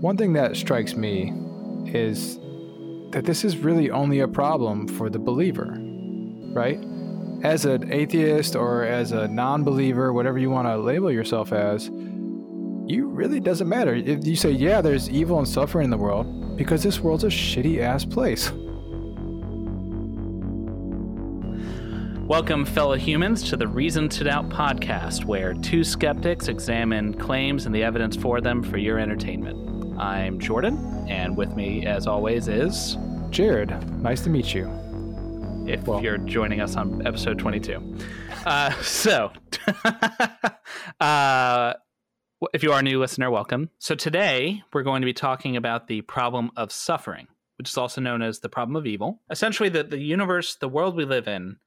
[0.00, 1.30] One thing that strikes me
[1.84, 2.38] is
[3.10, 5.76] that this is really only a problem for the believer,
[6.54, 6.82] right?
[7.42, 11.88] As an atheist or as a non believer, whatever you want to label yourself as,
[11.88, 13.94] you really doesn't matter.
[13.94, 17.26] If you say, yeah, there's evil and suffering in the world, because this world's a
[17.26, 18.50] shitty ass place.
[22.26, 27.74] Welcome, fellow humans, to the Reason to Doubt podcast, where two skeptics examine claims and
[27.74, 29.69] the evidence for them for your entertainment.
[30.00, 32.96] I'm Jordan, and with me, as always, is
[33.28, 33.68] Jared.
[34.00, 34.64] Nice to meet you.
[35.66, 37.98] If well, you're joining us on episode 22.
[38.46, 39.30] Uh, so,
[41.00, 41.74] uh,
[42.54, 43.68] if you are a new listener, welcome.
[43.78, 47.26] So, today we're going to be talking about the problem of suffering,
[47.58, 49.20] which is also known as the problem of evil.
[49.30, 51.58] Essentially, the, the universe, the world we live in,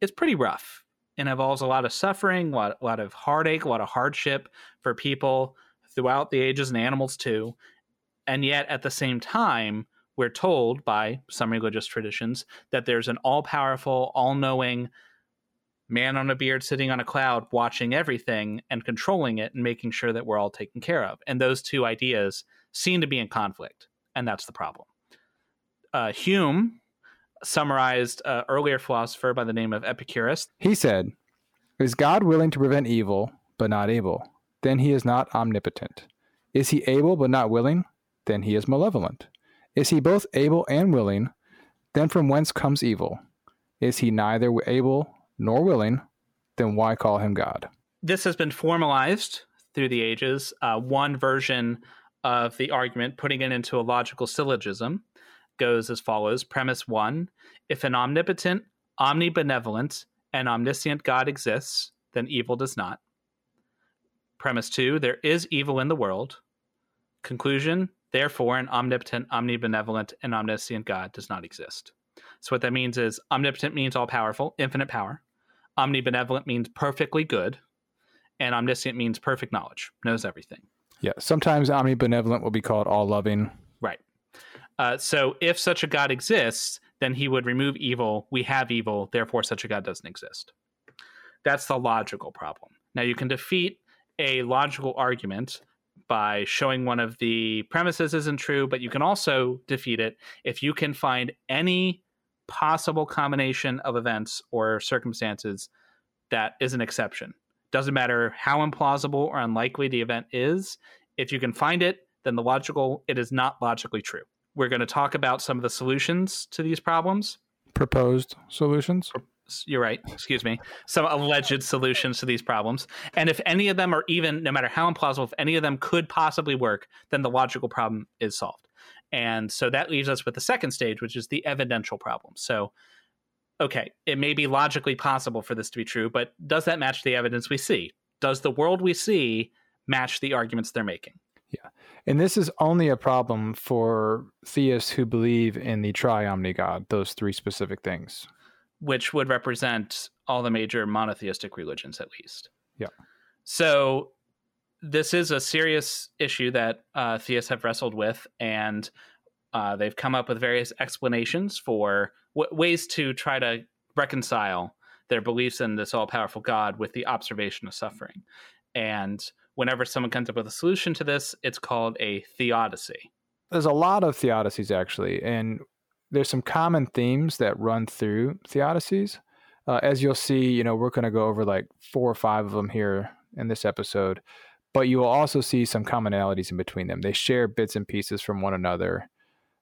[0.00, 0.84] is pretty rough
[1.16, 3.88] and involves a lot of suffering, a lot, a lot of heartache, a lot of
[3.88, 4.48] hardship
[4.80, 5.56] for people
[5.98, 7.56] throughout the ages and animals too.
[8.28, 13.16] And yet, at the same time, we're told by some religious traditions that there's an
[13.24, 14.90] all powerful, all knowing
[15.88, 19.90] man on a beard sitting on a cloud watching everything and controlling it and making
[19.90, 21.18] sure that we're all taken care of.
[21.26, 23.88] And those two ideas seem to be in conflict.
[24.14, 24.86] And that's the problem.
[25.92, 26.80] Uh, Hume
[27.42, 30.46] summarized uh, earlier philosopher by the name of Epicurus.
[30.60, 31.10] He said,
[31.80, 34.22] Is God willing to prevent evil, but not able?
[34.62, 36.06] Then he is not omnipotent.
[36.52, 37.84] Is he able, but not willing?
[38.26, 39.28] Then he is malevolent.
[39.74, 41.30] Is he both able and willing?
[41.94, 43.18] Then from whence comes evil?
[43.80, 46.00] Is he neither able nor willing?
[46.56, 47.68] Then why call him God?
[48.02, 49.42] This has been formalized
[49.74, 50.52] through the ages.
[50.60, 51.78] Uh, one version
[52.24, 55.04] of the argument, putting it into a logical syllogism,
[55.58, 57.28] goes as follows Premise one
[57.68, 58.64] If an omnipotent,
[59.00, 63.00] omnibenevolent, and omniscient God exists, then evil does not.
[64.38, 66.38] Premise two There is evil in the world.
[67.22, 71.92] Conclusion Therefore, an omnipotent, omnibenevolent, and omniscient God does not exist.
[72.40, 75.22] So, what that means is omnipotent means all powerful, infinite power.
[75.78, 77.58] Omnibenevolent means perfectly good.
[78.40, 80.60] And omniscient means perfect knowledge, knows everything.
[81.00, 81.12] Yeah.
[81.18, 83.50] Sometimes omnibenevolent will be called all loving.
[83.80, 83.98] Right.
[84.78, 88.26] Uh, so if such a God exists, then he would remove evil.
[88.30, 90.52] We have evil, therefore such a God doesn't exist.
[91.44, 92.72] That's the logical problem.
[92.94, 93.80] Now you can defeat
[94.18, 95.60] a logical argument
[96.08, 100.62] by showing one of the premises isn't true, but you can also defeat it if
[100.62, 102.02] you can find any
[102.46, 105.68] possible combination of events or circumstances
[106.30, 107.34] that is an exception.
[107.70, 110.78] Doesn't matter how implausible or unlikely the event is,
[111.18, 114.22] if you can find it, then the logical it is not logically true.
[114.54, 117.38] We're going to talk about some of the solutions to these problems.
[117.74, 119.12] Proposed solutions?
[119.66, 120.00] You're right.
[120.08, 120.60] Excuse me.
[120.86, 122.86] Some alleged solutions to these problems.
[123.14, 125.78] And if any of them are even, no matter how implausible, if any of them
[125.78, 128.68] could possibly work, then the logical problem is solved.
[129.10, 132.34] And so that leaves us with the second stage, which is the evidential problem.
[132.36, 132.72] So,
[133.60, 137.02] okay, it may be logically possible for this to be true, but does that match
[137.02, 137.92] the evidence we see?
[138.20, 139.52] Does the world we see
[139.86, 141.14] match the arguments they're making?
[141.50, 141.70] Yeah.
[142.06, 147.14] And this is only a problem for theists who believe in the triomni God, those
[147.14, 148.26] three specific things.
[148.80, 152.50] Which would represent all the major monotheistic religions, at least.
[152.78, 152.88] Yeah.
[153.44, 154.12] So
[154.82, 158.88] this is a serious issue that uh, theists have wrestled with, and
[159.52, 163.64] uh, they've come up with various explanations for w- ways to try to
[163.96, 164.74] reconcile
[165.08, 168.22] their beliefs in this all powerful God with the observation of suffering.
[168.74, 169.24] And
[169.54, 173.10] whenever someone comes up with a solution to this, it's called a theodicy.
[173.50, 175.60] There's a lot of theodicies actually, and
[176.10, 179.18] there's some common themes that run through theodicies.
[179.66, 182.46] Uh, as you'll see, you know, we're going to go over like four or five
[182.46, 184.20] of them here in this episode,
[184.72, 187.02] but you will also see some commonalities in between them.
[187.02, 189.10] They share bits and pieces from one another,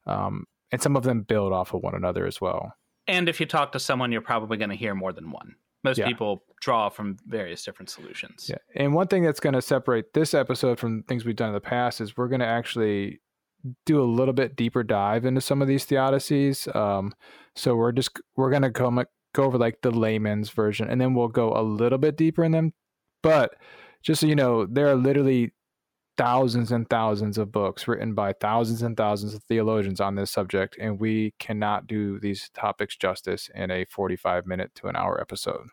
[0.07, 2.73] um, and some of them build off of one another as well.
[3.09, 5.57] And if you talk to someone, you're probably going to hear more than one
[5.87, 6.07] most yeah.
[6.07, 8.51] people draw from various different solutions.
[8.51, 8.57] Yeah.
[8.75, 11.61] And one thing that's going to separate this episode from things we've done in the
[11.61, 13.21] past is we're going to actually
[13.85, 16.75] do a little bit deeper dive into some of these theodicies.
[16.75, 17.13] Um,
[17.55, 19.05] so we're just we're going to go
[19.35, 22.53] go over like the layman's version, and then we'll go a little bit deeper in
[22.53, 22.73] them.
[23.23, 23.55] But
[24.03, 25.53] just so you know, there are literally
[26.17, 30.77] thousands and thousands of books written by thousands and thousands of theologians on this subject,
[30.81, 35.69] and we cannot do these topics justice in a 45 minute to an hour episode.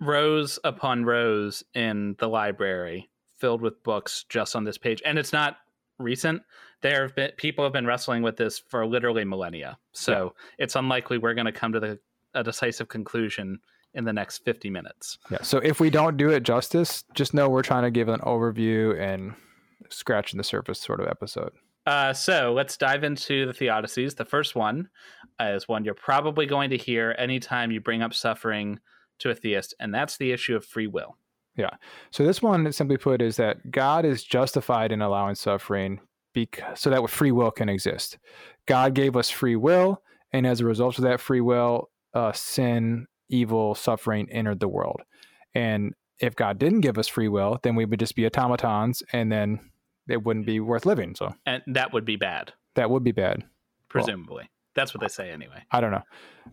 [0.00, 5.00] Rows upon rows in the library filled with books just on this page.
[5.04, 5.56] And it's not
[5.98, 6.42] recent.
[6.80, 9.78] There have been people have been wrestling with this for literally millennia.
[9.92, 10.64] So yeah.
[10.64, 11.98] it's unlikely we're going to come to the
[12.34, 13.58] a decisive conclusion
[13.94, 15.18] in the next 50 minutes.
[15.30, 15.42] Yeah.
[15.42, 18.98] So if we don't do it justice, just know we're trying to give an overview
[19.00, 19.34] and
[19.88, 21.52] scratching the surface sort of episode.
[21.86, 24.14] Uh, so let's dive into the theodicies.
[24.14, 24.90] The first one
[25.40, 28.78] is one you're probably going to hear anytime you bring up suffering
[29.20, 31.16] to a theist, and that's the issue of free will.
[31.58, 31.70] Yeah.
[32.12, 36.00] So this one, simply put, is that God is justified in allowing suffering
[36.32, 38.16] because, so that free will can exist.
[38.66, 40.00] God gave us free will,
[40.32, 45.02] and as a result of that free will, uh, sin, evil, suffering entered the world.
[45.52, 49.32] And if God didn't give us free will, then we would just be automatons, and
[49.32, 49.58] then
[50.08, 51.16] it wouldn't be worth living.
[51.16, 52.52] So, and that would be bad.
[52.76, 53.42] That would be bad,
[53.88, 54.44] presumably.
[54.44, 55.64] Well, That's what they say anyway.
[55.72, 56.02] I don't know.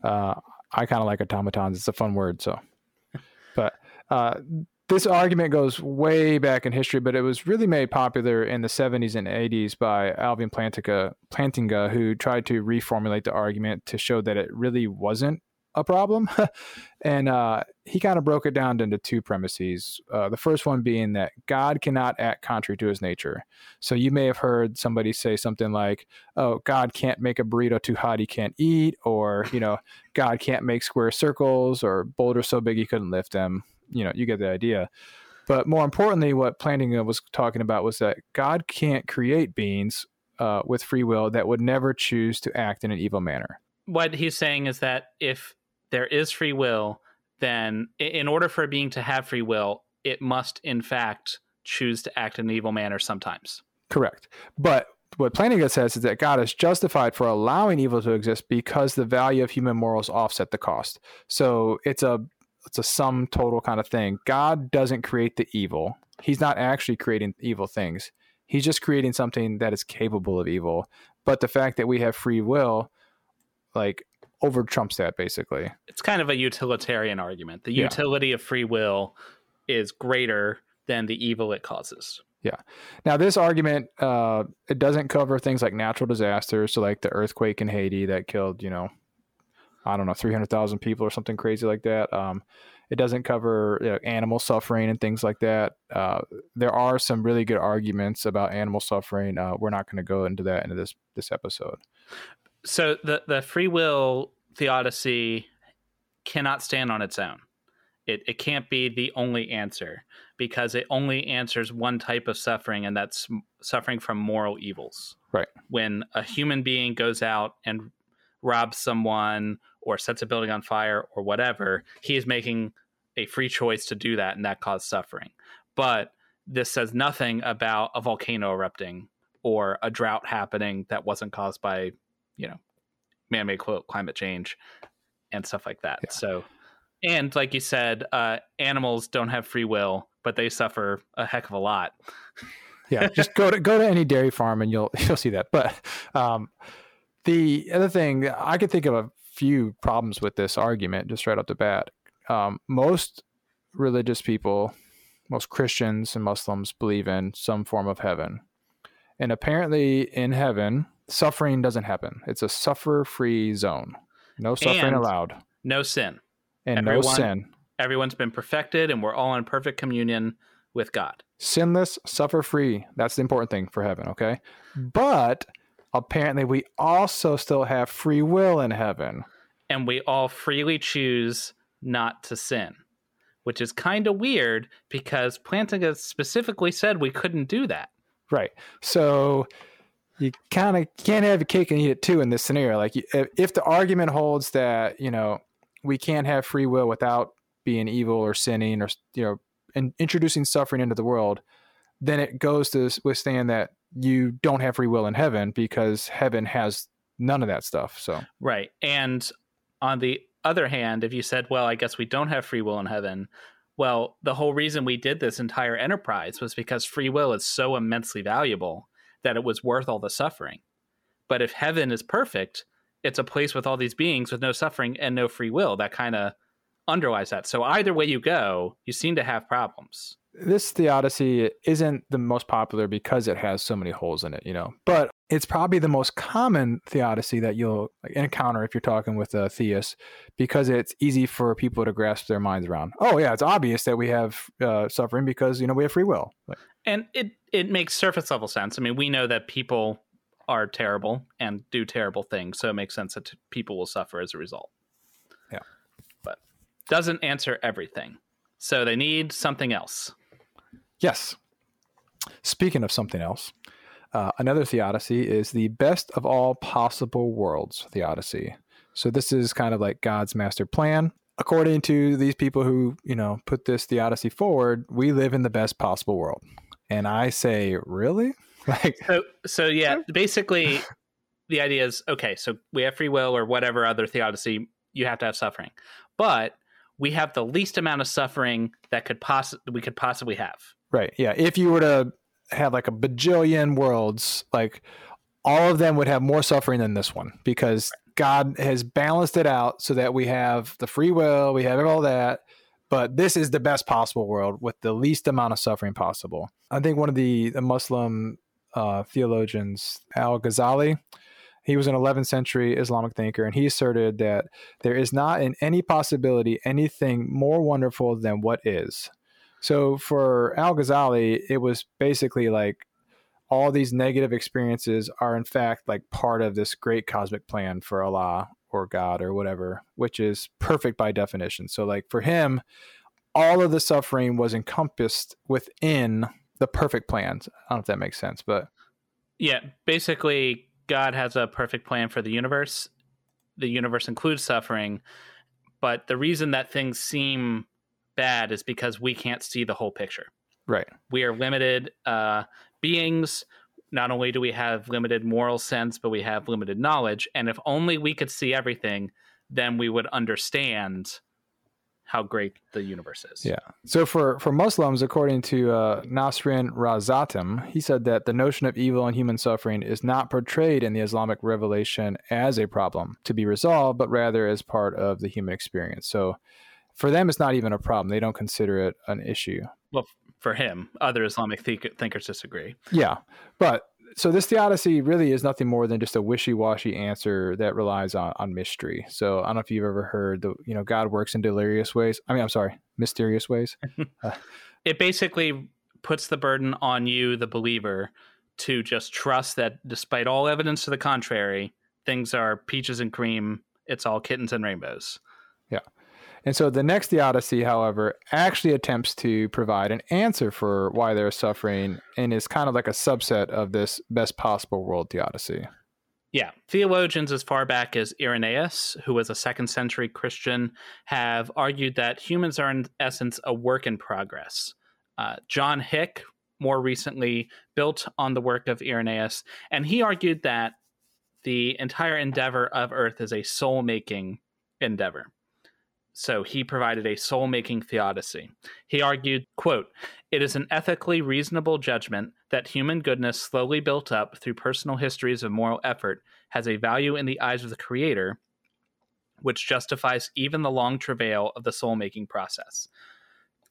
[0.04, 0.34] Uh,
[0.72, 1.78] I kind of like automatons.
[1.78, 2.42] It's a fun word.
[2.42, 2.60] So,
[3.56, 3.74] but
[4.10, 4.40] uh,
[4.88, 8.68] this argument goes way back in history, but it was really made popular in the
[8.68, 14.22] 70s and 80s by Alvin Plantinga, Plantinga who tried to reformulate the argument to show
[14.22, 15.42] that it really wasn't
[15.74, 16.30] a problem.
[17.02, 20.00] and uh, he kind of broke it down into two premises.
[20.14, 23.44] Uh, the first one being that God cannot act contrary to his nature.
[23.80, 27.82] So you may have heard somebody say something like, oh, God can't make a burrito
[27.82, 29.78] too hot he can't eat, or, you know,
[30.14, 34.12] God can't make square circles, or boulders so big he couldn't lift them you know,
[34.16, 34.90] you get the idea.
[35.48, 40.06] But more importantly, what Plantinga was talking about was that God can't create beings
[40.40, 43.60] uh, with free will that would never choose to act in an evil manner.
[43.86, 45.54] What he's saying is that if
[45.92, 47.02] there is free will,
[47.40, 52.02] then in order for a being to have free will, it must in fact choose
[52.04, 53.62] to act in an evil manner sometimes.
[53.90, 54.28] Correct.
[54.58, 54.88] But
[55.18, 59.06] what Plantinga says is that God is justified for allowing evil to exist because the
[59.06, 61.00] value of human morals offset the cost.
[61.28, 62.20] So it's a
[62.66, 64.18] it's a sum total kind of thing.
[64.26, 65.98] God doesn't create the evil.
[66.22, 68.12] He's not actually creating evil things.
[68.46, 70.90] He's just creating something that is capable of evil.
[71.26, 72.92] But the fact that we have free will,
[73.74, 74.04] like,
[74.42, 75.72] over trumps that basically.
[75.88, 77.64] It's kind of a utilitarian argument.
[77.64, 78.36] The utility yeah.
[78.36, 79.16] of free will
[79.68, 82.22] is greater than the evil it causes.
[82.44, 82.58] Yeah.
[83.06, 87.60] Now, this argument uh, it doesn't cover things like natural disasters, so like the earthquake
[87.60, 88.90] in Haiti that killed, you know,
[89.86, 92.12] I don't know, 300,000 people or something crazy like that.
[92.14, 92.44] Um,
[92.90, 95.74] it doesn't cover you know, animal suffering and things like that.
[95.92, 96.22] Uh,
[96.56, 99.38] there are some really good arguments about animal suffering.
[99.38, 101.78] Uh, we're not going to go into that into this this episode.
[102.64, 105.48] So the the free will theodicy
[106.26, 107.40] cannot stand on its own.
[108.06, 110.06] It it can't be the only answer
[110.38, 113.28] because it only answers one type of suffering, and that's
[113.62, 115.16] suffering from moral evils.
[115.32, 115.48] Right.
[115.70, 117.92] When a human being goes out and
[118.42, 122.74] robs someone or sets a building on fire or whatever, he is making
[123.16, 125.30] a free choice to do that and that caused suffering.
[125.76, 126.12] But
[126.46, 129.08] this says nothing about a volcano erupting
[129.44, 131.92] or a drought happening that wasn't caused by,
[132.36, 132.60] you know,
[133.30, 134.58] man-made climate change
[135.32, 136.00] and stuff like that.
[136.04, 136.12] Yeah.
[136.12, 136.44] So
[137.04, 141.46] and like you said, uh, animals don't have free will, but they suffer a heck
[141.46, 141.94] of a lot.
[142.90, 145.48] yeah, just go to go to any dairy farm and you'll you'll see that.
[145.52, 145.80] But
[146.14, 146.50] um,
[147.26, 151.38] the other thing I could think of a few problems with this argument just right
[151.38, 151.90] off the bat.
[152.30, 153.24] Um, most
[153.74, 154.74] religious people,
[155.30, 158.40] most Christians and Muslims believe in some form of heaven.
[159.20, 162.22] And apparently, in heaven, suffering doesn't happen.
[162.28, 163.96] It's a suffer free zone.
[164.40, 165.36] No suffering and allowed.
[165.64, 166.20] No sin.
[166.66, 167.46] And Everyone, no sin.
[167.80, 170.36] Everyone's been perfected, and we're all in perfect communion
[170.74, 171.24] with God.
[171.40, 172.86] Sinless, suffer free.
[172.96, 174.42] That's the important thing for heaven, okay?
[174.76, 175.46] But
[175.98, 179.24] apparently we also still have free will in heaven.
[179.70, 182.76] And we all freely choose not to sin,
[183.44, 187.90] which is kind of weird because Plantinga specifically said we couldn't do that.
[188.32, 188.52] Right.
[188.82, 189.48] So
[190.20, 192.78] you kind of can't have a cake and eat it too in this scenario.
[192.78, 195.40] Like if, if the argument holds that, you know,
[195.84, 197.34] we can't have free will without
[197.64, 199.40] being evil or sinning or, you know,
[199.76, 201.42] and introducing suffering into the world,
[202.02, 206.46] then it goes to withstand that you don't have free will in heaven because heaven
[206.46, 206.88] has
[207.18, 208.00] none of that stuff.
[208.00, 209.30] So right, and
[209.82, 212.80] on the other hand, if you said, "Well, I guess we don't have free will
[212.80, 213.28] in heaven,"
[213.78, 217.76] well, the whole reason we did this entire enterprise was because free will is so
[217.76, 218.90] immensely valuable
[219.24, 220.60] that it was worth all the suffering.
[221.28, 222.66] But if heaven is perfect,
[223.04, 225.78] it's a place with all these beings with no suffering and no free will.
[225.78, 226.34] That kind of
[226.88, 227.48] underlies that.
[227.48, 232.48] So either way you go, you seem to have problems this theodicy isn't the most
[232.48, 234.74] popular because it has so many holes in it, you know.
[234.86, 239.50] But it's probably the most common theodicy that you'll encounter if you're talking with a
[239.50, 239.96] theist,
[240.38, 242.94] because it's easy for people to grasp their minds around.
[243.00, 246.04] Oh yeah, it's obvious that we have uh, suffering because you know we have free
[246.04, 246.32] will.
[246.86, 248.78] and it it makes surface level sense.
[248.78, 250.02] I mean, we know that people
[250.48, 254.34] are terrible and do terrible things, so it makes sense that people will suffer as
[254.34, 254.70] a result.
[255.52, 255.60] Yeah,
[256.24, 256.40] but
[256.90, 258.18] doesn't answer everything.
[258.58, 260.14] So they need something else.
[261.00, 261.36] Yes.
[262.44, 263.54] Speaking of something else,
[264.14, 268.56] Uh, another theodicy is the best of all possible worlds theodicy.
[268.94, 271.12] So this is kind of like God's master plan.
[271.38, 275.50] According to these people who, you know, put this theodicy forward, we live in the
[275.50, 276.42] best possible world.
[276.90, 278.34] And I say, really?
[278.68, 280.80] Like so so yeah, basically
[281.50, 285.20] the idea is okay, so we have free will or whatever other theodicy, you have
[285.20, 285.72] to have suffering.
[286.18, 286.54] But
[286.98, 290.56] we have the least amount of suffering that could possibly we could possibly have.
[290.96, 291.14] Right.
[291.18, 291.34] Yeah.
[291.36, 292.14] If you were to
[292.52, 294.82] have like a bajillion worlds, like
[295.44, 299.46] all of them would have more suffering than this one because God has balanced it
[299.46, 302.46] out so that we have the free will, we have all that,
[302.90, 306.50] but this is the best possible world with the least amount of suffering possible.
[306.72, 308.38] I think one of the, the Muslim
[308.74, 310.98] uh, theologians, Al Ghazali,
[311.64, 314.46] he was an 11th century Islamic thinker, and he asserted that
[314.80, 319.10] there is not in any possibility anything more wonderful than what is.
[319.66, 322.86] So for Al Ghazali, it was basically like
[323.50, 328.04] all these negative experiences are in fact like part of this great cosmic plan for
[328.04, 331.68] Allah or God or whatever, which is perfect by definition.
[331.68, 332.62] So like for him,
[333.34, 336.28] all of the suffering was encompassed within
[336.60, 337.50] the perfect plans.
[337.68, 338.68] I don't know if that makes sense, but
[339.40, 342.88] yeah, basically God has a perfect plan for the universe.
[343.58, 345.02] The universe includes suffering,
[345.82, 347.66] but the reason that things seem
[348.16, 350.28] bad is because we can't see the whole picture.
[350.68, 350.88] Right.
[351.12, 352.44] We are limited uh,
[352.82, 353.46] beings.
[353.92, 357.28] Not only do we have limited moral sense, but we have limited knowledge.
[357.36, 359.12] And if only we could see everything,
[359.50, 361.20] then we would understand
[362.06, 363.44] how great the universe is.
[363.44, 363.56] Yeah.
[363.86, 368.78] So for for Muslims, according to uh, Nasrin Razatim, he said that the notion of
[368.78, 373.34] evil and human suffering is not portrayed in the Islamic revelation as a problem to
[373.34, 376.08] be resolved, but rather as part of the human experience.
[376.08, 376.36] So
[376.96, 378.10] for them, it's not even a problem.
[378.10, 379.62] They don't consider it an issue.
[379.92, 380.08] Well,
[380.40, 382.76] for him, other Islamic thinkers disagree.
[382.92, 383.18] Yeah,
[383.60, 383.84] but
[384.18, 388.32] so this theodicy really is nothing more than just a wishy-washy answer that relies on,
[388.38, 389.06] on mystery.
[389.10, 391.94] So I don't know if you've ever heard the you know God works in delirious
[391.94, 392.20] ways.
[392.28, 393.78] I mean, I'm sorry, mysterious ways.
[394.24, 394.32] uh,
[394.86, 395.68] it basically
[396.02, 398.12] puts the burden on you, the believer,
[398.58, 401.74] to just trust that despite all evidence to the contrary,
[402.06, 403.62] things are peaches and cream.
[403.88, 405.20] It's all kittens and rainbows.
[406.46, 411.32] And so the next theodicy, however, actually attempts to provide an answer for why they're
[411.32, 415.68] suffering and is kind of like a subset of this best possible world theodicy.
[416.32, 416.52] Yeah.
[416.68, 420.72] Theologians as far back as Irenaeus, who was a second century Christian,
[421.06, 424.74] have argued that humans are, in essence, a work in progress.
[425.18, 426.24] Uh, John Hick,
[426.60, 430.74] more recently, built on the work of Irenaeus, and he argued that
[431.44, 434.40] the entire endeavor of Earth is a soul making
[434.82, 435.28] endeavor.
[436.18, 438.50] So he provided a soul-making theodicy.
[438.88, 439.88] He argued, quote,
[440.32, 445.44] "It is an ethically reasonable judgment that human goodness slowly built up through personal histories
[445.44, 448.40] of moral effort has a value in the eyes of the creator
[449.42, 452.88] which justifies even the long travail of the soul-making process."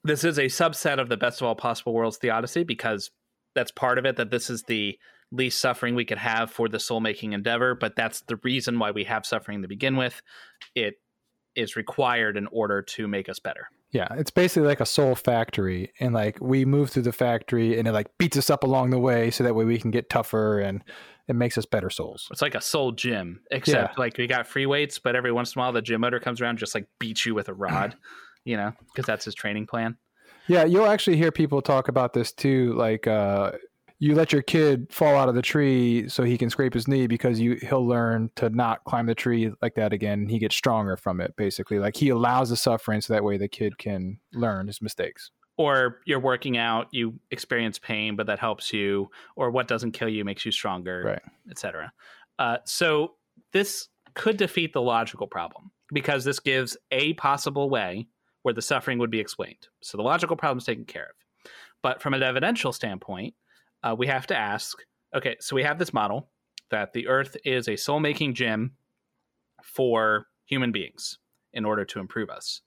[0.02, 3.10] This is a subset of the best of all possible worlds theodicy because
[3.54, 4.98] that's part of it that this is the
[5.32, 8.90] least suffering we could have for the soul making endeavor, but that's the reason why
[8.90, 10.20] we have suffering to begin with.
[10.74, 11.00] It
[11.56, 13.68] is required in order to make us better.
[13.90, 17.87] Yeah, it's basically like a soul factory, and like we move through the factory, and
[17.87, 20.58] it like beats us up along the way, so that way we can get tougher,
[20.58, 20.82] and
[21.28, 22.28] it makes us better souls.
[22.32, 24.00] It's like a soul gym, except yeah.
[24.00, 26.40] like we got free weights, but every once in a while the gym owner comes
[26.40, 27.96] around, just like beats you with a rod,
[28.44, 29.96] you know, because that's his training plan.
[30.49, 33.52] Yeah, you'll actually hear people talk about this too, like uh,
[34.04, 37.06] you let your kid fall out of the tree so he can scrape his knee
[37.06, 40.20] because you he'll learn to not climb the tree like that again.
[40.20, 41.78] And he gets stronger from it basically.
[41.78, 45.30] Like he allows the suffering so that way the kid can learn his mistakes.
[45.56, 49.08] Or you're working out you experience pain but that helps you.
[49.37, 51.23] Or what doesn't kill you makes you stronger right.
[51.50, 51.90] etc
[52.38, 53.14] uh, so
[53.52, 58.06] this could defeat the logical problem because this gives a possible way
[58.42, 59.68] where the suffering would be explained.
[59.80, 61.50] So the logical problem is taken care of.
[61.82, 63.34] But from an evidential standpoint
[63.85, 64.79] uh, we have to ask
[65.14, 66.29] okay, so we have this model
[66.71, 68.73] that the Earth is a soul making gym
[69.62, 71.19] for human beings
[71.53, 72.62] in order to improve us.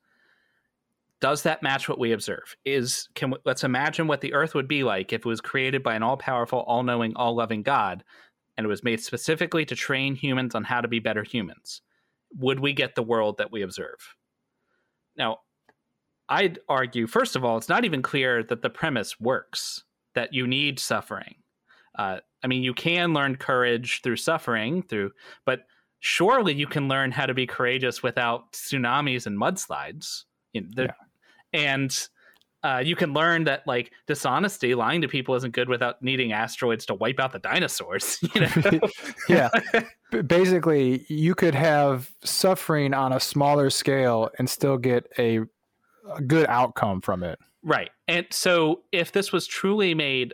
[1.19, 2.55] Does that match what we observe?
[2.63, 5.83] Is can we, let's imagine what the Earth would be like if it was created
[5.83, 8.03] by an all powerful, all knowing, all loving God,
[8.55, 11.81] and it was made specifically to train humans on how to be better humans.
[12.37, 14.15] Would we get the world that we observe?
[15.17, 15.39] Now,
[16.29, 19.83] I'd argue, first of all, it's not even clear that the premise works
[20.17, 21.35] that you need suffering.
[21.95, 25.11] Uh, I mean, you can learn courage through suffering, through,
[25.45, 25.61] but
[25.99, 30.23] surely you can learn how to be courageous without tsunamis and mudslides.
[30.53, 30.91] You know, yeah.
[31.53, 32.07] And
[32.63, 36.87] uh, you can learn that like dishonesty, lying to people isn't good without needing asteroids
[36.87, 38.17] to wipe out the dinosaurs.
[38.33, 38.79] You know?
[39.29, 39.49] yeah.
[40.23, 45.41] Basically, you could have suffering on a smaller scale and still get a,
[46.11, 47.37] a good outcome from it.
[47.61, 47.91] Right.
[48.07, 50.33] And so if this was truly made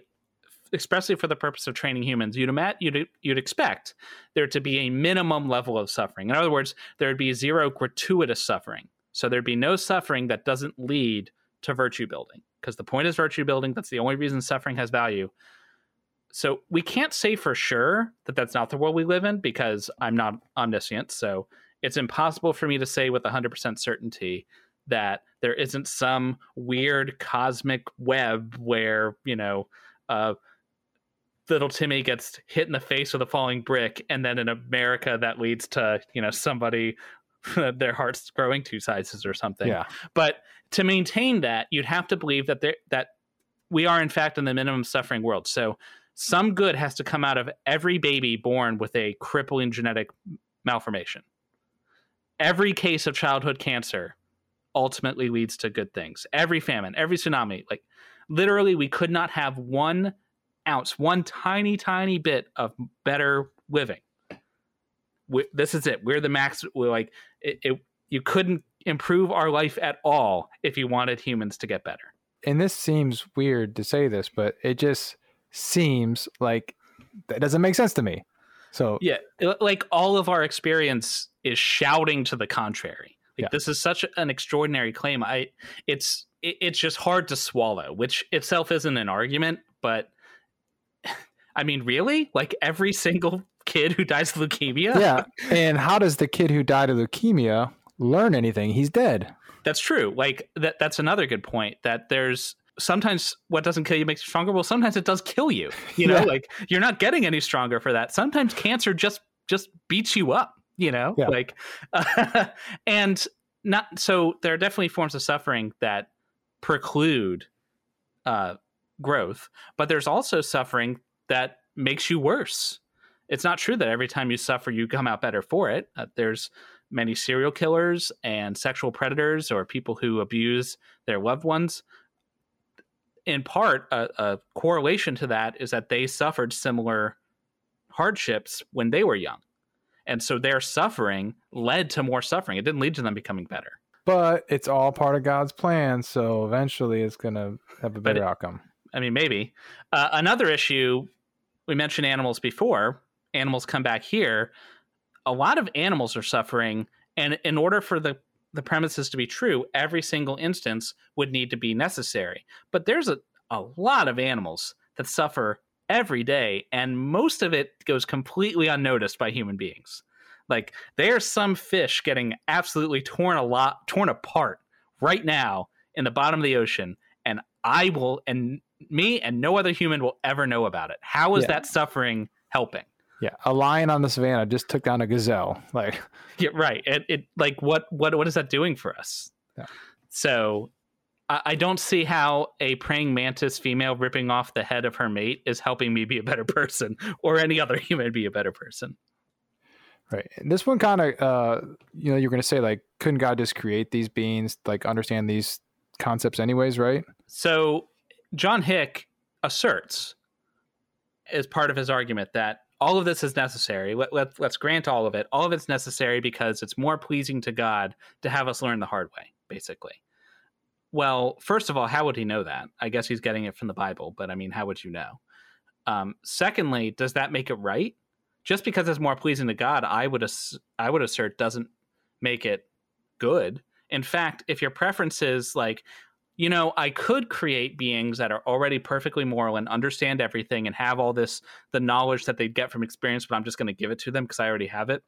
[0.74, 3.94] expressly for the purpose of training humans, you'd, you'd, you'd expect
[4.34, 6.30] there to be a minimum level of suffering.
[6.30, 8.88] In other words, there would be zero gratuitous suffering.
[9.12, 13.16] So there'd be no suffering that doesn't lead to virtue building because the point is
[13.16, 13.74] virtue building.
[13.74, 15.30] That's the only reason suffering has value.
[16.32, 19.92] So we can't say for sure that that's not the world we live in because
[20.02, 21.12] I'm not omniscient.
[21.12, 21.48] So
[21.84, 24.48] it's impossible for me to say with 100% certainty
[24.88, 29.68] that there isn't some weird cosmic web where, you know,
[30.08, 30.36] uh,
[31.50, 35.18] little Timmy gets hit in the face with a falling brick, and then in America
[35.20, 36.96] that leads to you know somebody
[37.76, 39.68] their hearts growing two sizes or something.
[39.68, 39.84] Yeah.
[40.14, 40.38] But
[40.72, 43.08] to maintain that, you'd have to believe that there that
[43.70, 45.46] we are in fact in the minimum suffering world.
[45.46, 45.78] So
[46.16, 50.10] some good has to come out of every baby born with a crippling genetic
[50.64, 51.24] malformation.
[52.40, 54.16] Every case of childhood cancer
[54.76, 56.26] ultimately leads to good things.
[56.34, 57.84] Every famine, every tsunami, like
[58.30, 60.14] literally we could not have one
[60.68, 64.00] ounce, one tiny, tiny bit of better living.
[65.28, 66.04] We, this is it.
[66.04, 66.64] We're the max.
[66.74, 67.12] We're like
[67.42, 71.84] it, it, You couldn't improve our life at all if you wanted humans to get
[71.84, 72.14] better.
[72.46, 75.16] And this seems weird to say this, but it just
[75.52, 76.76] seems like
[77.28, 78.26] that doesn't make sense to me.
[78.72, 79.18] So yeah,
[79.62, 83.18] like all of our experience is shouting to the contrary.
[83.38, 83.50] Like yeah.
[83.52, 85.24] this is such an extraordinary claim.
[85.24, 85.48] I
[85.88, 90.10] it's it, it's just hard to swallow, which itself isn't an argument, but
[91.56, 92.30] I mean, really?
[92.34, 95.00] Like every single kid who dies of leukemia?
[95.00, 95.24] Yeah.
[95.50, 98.72] And how does the kid who died of leukemia learn anything?
[98.72, 99.34] He's dead.
[99.64, 100.14] That's true.
[100.16, 104.30] Like that that's another good point that there's sometimes what doesn't kill you makes you
[104.30, 104.52] stronger.
[104.52, 105.72] Well, sometimes it does kill you.
[105.96, 106.24] You know, yeah.
[106.24, 108.14] like you're not getting any stronger for that.
[108.14, 111.16] Sometimes cancer just just beats you up, you know?
[111.18, 111.28] Yeah.
[111.28, 111.56] Like
[111.94, 112.46] uh,
[112.88, 113.26] and
[113.64, 116.10] not so there are definitely forms of suffering that
[116.62, 117.46] preclude
[118.26, 118.56] uh
[119.02, 122.80] growth, but there's also suffering that makes you worse.
[123.30, 125.90] It's not true that every time you suffer, you come out better for it.
[125.96, 126.52] Uh, there's
[126.92, 131.84] many serial killers and sexual predators or people who abuse their loved ones.
[133.26, 137.18] In part, a, a correlation to that is that they suffered similar
[137.90, 139.40] hardships when they were young.
[140.06, 142.58] And so their suffering led to more suffering.
[142.58, 143.80] It didn't lead to them becoming better.
[144.06, 146.04] But it's all part of God's plan.
[146.04, 148.60] So eventually it's going to have a better it, outcome.
[148.94, 149.54] I mean, maybe.
[149.92, 151.08] Uh, another issue
[151.68, 153.02] we mentioned animals before.
[153.34, 154.52] Animals come back here.
[155.26, 156.86] A lot of animals are suffering,
[157.16, 158.18] and in order for the
[158.54, 162.46] the premises to be true, every single instance would need to be necessary.
[162.72, 163.18] But there's a,
[163.50, 169.18] a lot of animals that suffer every day, and most of it goes completely unnoticed
[169.18, 170.04] by human beings.
[170.50, 174.60] Like there's some fish getting absolutely torn a lot torn apart
[175.02, 179.58] right now in the bottom of the ocean, and I will and me and no
[179.58, 180.98] other human will ever know about it.
[181.02, 181.48] How is yeah.
[181.48, 182.84] that suffering helping?
[183.22, 185.62] Yeah, a lion on the savannah just took down a gazelle.
[185.74, 186.02] Like,
[186.38, 186.84] yeah, right.
[186.86, 189.32] It, it like what what what is that doing for us?
[189.58, 189.66] Yeah.
[190.10, 190.72] So,
[191.30, 195.42] I, don't see how a praying mantis female ripping off the head of her mate
[195.46, 198.98] is helping me be a better person, or any other human be a better person.
[200.12, 200.30] Right.
[200.38, 201.62] And this one kind of, uh,
[201.94, 205.30] you know, you're going to say like, couldn't God just create these beings, like understand
[205.30, 205.60] these
[205.98, 207.04] concepts anyways, right?
[207.26, 207.88] So
[208.36, 209.08] John Hick
[209.42, 210.16] asserts,
[211.32, 213.96] as part of his argument, that all of this is necessary.
[213.96, 215.26] Let, let, let's grant all of it.
[215.32, 218.86] All of it's necessary because it's more pleasing to God to have us learn the
[218.86, 219.94] hard way, basically.
[220.94, 222.66] Well, first of all, how would he know that?
[222.80, 225.20] I guess he's getting it from the Bible, but I mean, how would you know?
[225.88, 227.96] Um, secondly, does that make it right?
[228.44, 231.68] Just because it's more pleasing to God, I would ass- I would assert doesn't
[232.22, 232.66] make it
[233.20, 233.64] good.
[233.90, 235.84] In fact, if your preference is like,
[236.38, 240.76] you know, I could create beings that are already perfectly moral and understand everything and
[240.76, 243.74] have all this, the knowledge that they get from experience, but I'm just going to
[243.74, 245.04] give it to them because I already have it.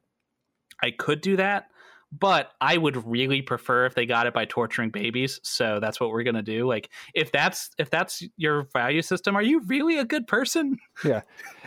[0.82, 1.66] I could do that,
[2.12, 5.40] but I would really prefer if they got it by torturing babies.
[5.42, 6.66] So that's what we're going to do.
[6.66, 10.78] Like, if that's if that's your value system, are you really a good person?
[11.04, 11.20] Yeah,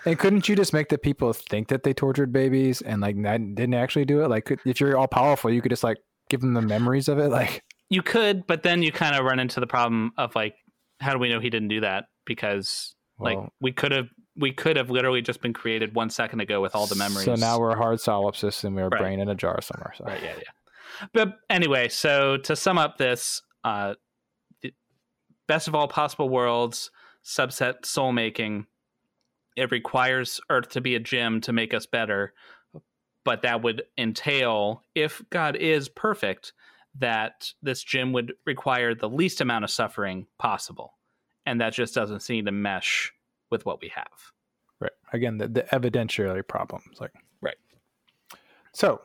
[0.06, 3.76] and couldn't you just make the people think that they tortured babies and like didn't
[3.76, 4.28] actually do it?
[4.28, 5.98] Like, if you're all powerful, you could just like
[6.30, 9.40] give them the memories of it, like you could, but then you kind of run
[9.40, 10.56] into the problem of like,
[11.00, 12.06] how do we know he didn't do that?
[12.26, 14.08] Because well, like we could have
[14.40, 17.26] we could have literally just been created one second ago with all the memories.
[17.26, 19.02] So now we're a hard solipsist and we're a right.
[19.02, 19.94] brain in a jar somewhere.
[19.98, 20.06] So.
[20.06, 21.08] Right, yeah, yeah.
[21.14, 23.96] But anyway, so to sum up this, uh,
[25.48, 26.92] best of all possible worlds,
[27.26, 28.68] subset soul making.
[29.56, 32.34] It requires Earth to be a gym to make us better,
[33.26, 36.54] but that would entail, if God is perfect,
[36.98, 40.94] that this gym would require the least amount of suffering possible.
[41.46, 43.12] And that just doesn't seem to mesh
[43.50, 44.32] with what we have.
[44.80, 44.92] Right.
[45.12, 47.00] Again, the, the evidentiary problems.
[47.00, 47.58] Like Right.
[48.74, 49.02] So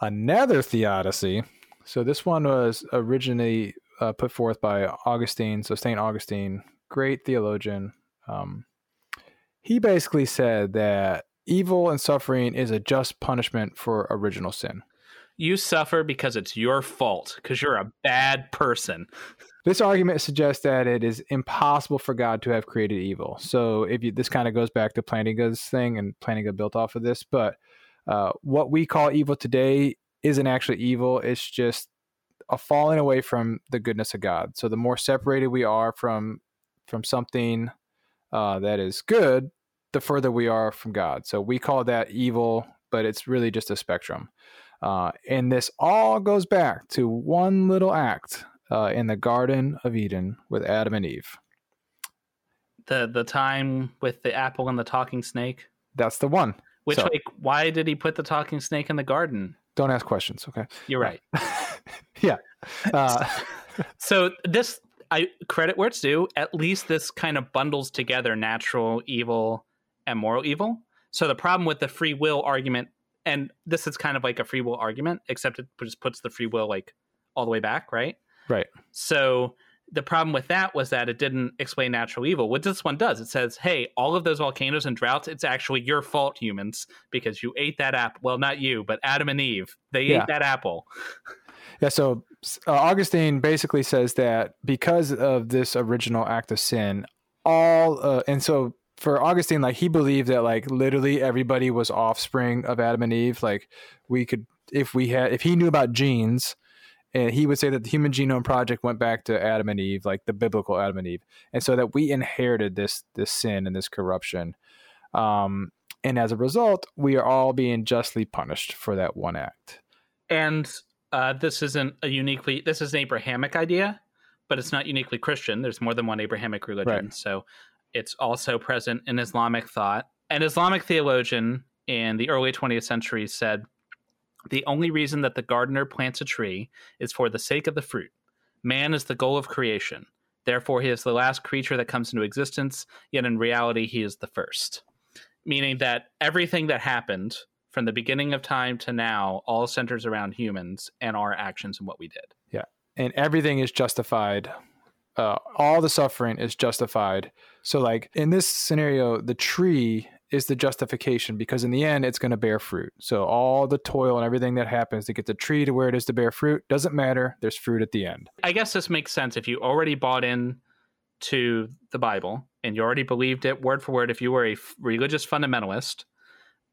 [0.00, 1.42] another theodicy.
[1.84, 5.62] So this one was originally uh, put forth by Augustine.
[5.62, 7.92] So Saint Augustine, great theologian.
[8.26, 8.64] Um,
[9.60, 14.82] he basically said that evil and suffering is a just punishment for original sin.
[15.36, 19.06] You suffer because it's your fault, because you're a bad person.
[19.68, 23.36] This argument suggests that it is impossible for God to have created evil.
[23.38, 26.94] So, if you, this kind of goes back to Plantinga's thing, and Plantinga built off
[26.94, 27.56] of this, but
[28.06, 31.20] uh, what we call evil today isn't actually evil.
[31.20, 31.90] It's just
[32.48, 34.56] a falling away from the goodness of God.
[34.56, 36.40] So, the more separated we are from
[36.86, 37.70] from something
[38.32, 39.50] uh, that is good,
[39.92, 41.26] the further we are from God.
[41.26, 44.30] So, we call that evil, but it's really just a spectrum.
[44.80, 49.96] Uh, and this all goes back to one little act uh, in the Garden of
[49.96, 51.36] Eden with Adam and Eve.
[52.86, 55.66] The the time with the apple and the talking snake.
[55.94, 56.54] That's the one.
[56.84, 59.56] Which So- like why did he put the talking snake in the garden?
[59.76, 60.64] Don't ask questions, okay?
[60.88, 61.20] You're right.
[62.20, 62.36] yeah.
[62.92, 63.24] Uh,
[63.98, 66.28] So this I credit where it's due.
[66.36, 69.64] At least this kind of bundles together natural evil
[70.06, 70.78] and moral evil.
[71.12, 72.88] So the problem with the free will argument,
[73.24, 76.30] and this is kind of like a free will argument, except it just puts the
[76.30, 76.92] free will like
[77.34, 78.16] all the way back, right?
[78.48, 78.66] Right.
[78.90, 79.54] So
[79.90, 82.50] the problem with that was that it didn't explain natural evil.
[82.50, 85.80] What this one does, it says, "Hey, all of those volcanoes and droughts, it's actually
[85.80, 88.20] your fault, humans, because you ate that apple.
[88.22, 89.74] Well, not you, but Adam and Eve.
[89.92, 90.22] They Yeah.
[90.22, 90.86] ate that apple.
[91.80, 91.88] Yeah.
[91.88, 92.24] So
[92.66, 97.06] uh, Augustine basically says that because of this original act of sin,
[97.44, 102.64] all, uh, and so for Augustine, like he believed that like literally everybody was offspring
[102.66, 103.42] of Adam and Eve.
[103.42, 103.68] Like
[104.08, 106.56] we could, if we had, if he knew about genes,
[107.14, 110.04] and he would say that the Human Genome Project went back to Adam and Eve,
[110.04, 113.74] like the biblical Adam and Eve, and so that we inherited this this sin and
[113.74, 114.54] this corruption,
[115.14, 115.70] um,
[116.04, 119.80] and as a result, we are all being justly punished for that one act.
[120.30, 120.70] And
[121.12, 124.00] uh, this isn't a uniquely this is an Abrahamic idea,
[124.48, 125.62] but it's not uniquely Christian.
[125.62, 127.14] There's more than one Abrahamic religion, Right.
[127.14, 127.44] so
[127.94, 130.06] it's also present in Islamic thought.
[130.30, 133.62] An Islamic theologian in the early 20th century said,
[134.50, 137.82] "The only reason that the gardener plants a tree is for the sake of the
[137.82, 138.10] fruit.
[138.62, 140.06] Man is the goal of creation."
[140.44, 144.16] Therefore, he is the last creature that comes into existence, yet in reality, he is
[144.16, 144.82] the first.
[145.44, 147.36] Meaning that everything that happened
[147.70, 151.86] from the beginning of time to now all centers around humans and our actions and
[151.86, 152.24] what we did.
[152.50, 152.64] Yeah.
[152.96, 154.50] And everything is justified.
[155.16, 157.30] Uh, all the suffering is justified.
[157.62, 162.18] So, like in this scenario, the tree is the justification because in the end, it's
[162.18, 162.92] going to bear fruit.
[162.98, 165.94] So, all the toil and everything that happens to get the tree to where it
[165.94, 167.36] is to bear fruit doesn't matter.
[167.40, 168.28] There's fruit at the end.
[168.42, 170.56] I guess this makes sense if you already bought in
[171.20, 174.52] to the Bible and you already believed it word for word if you were a
[174.52, 176.04] f- religious fundamentalist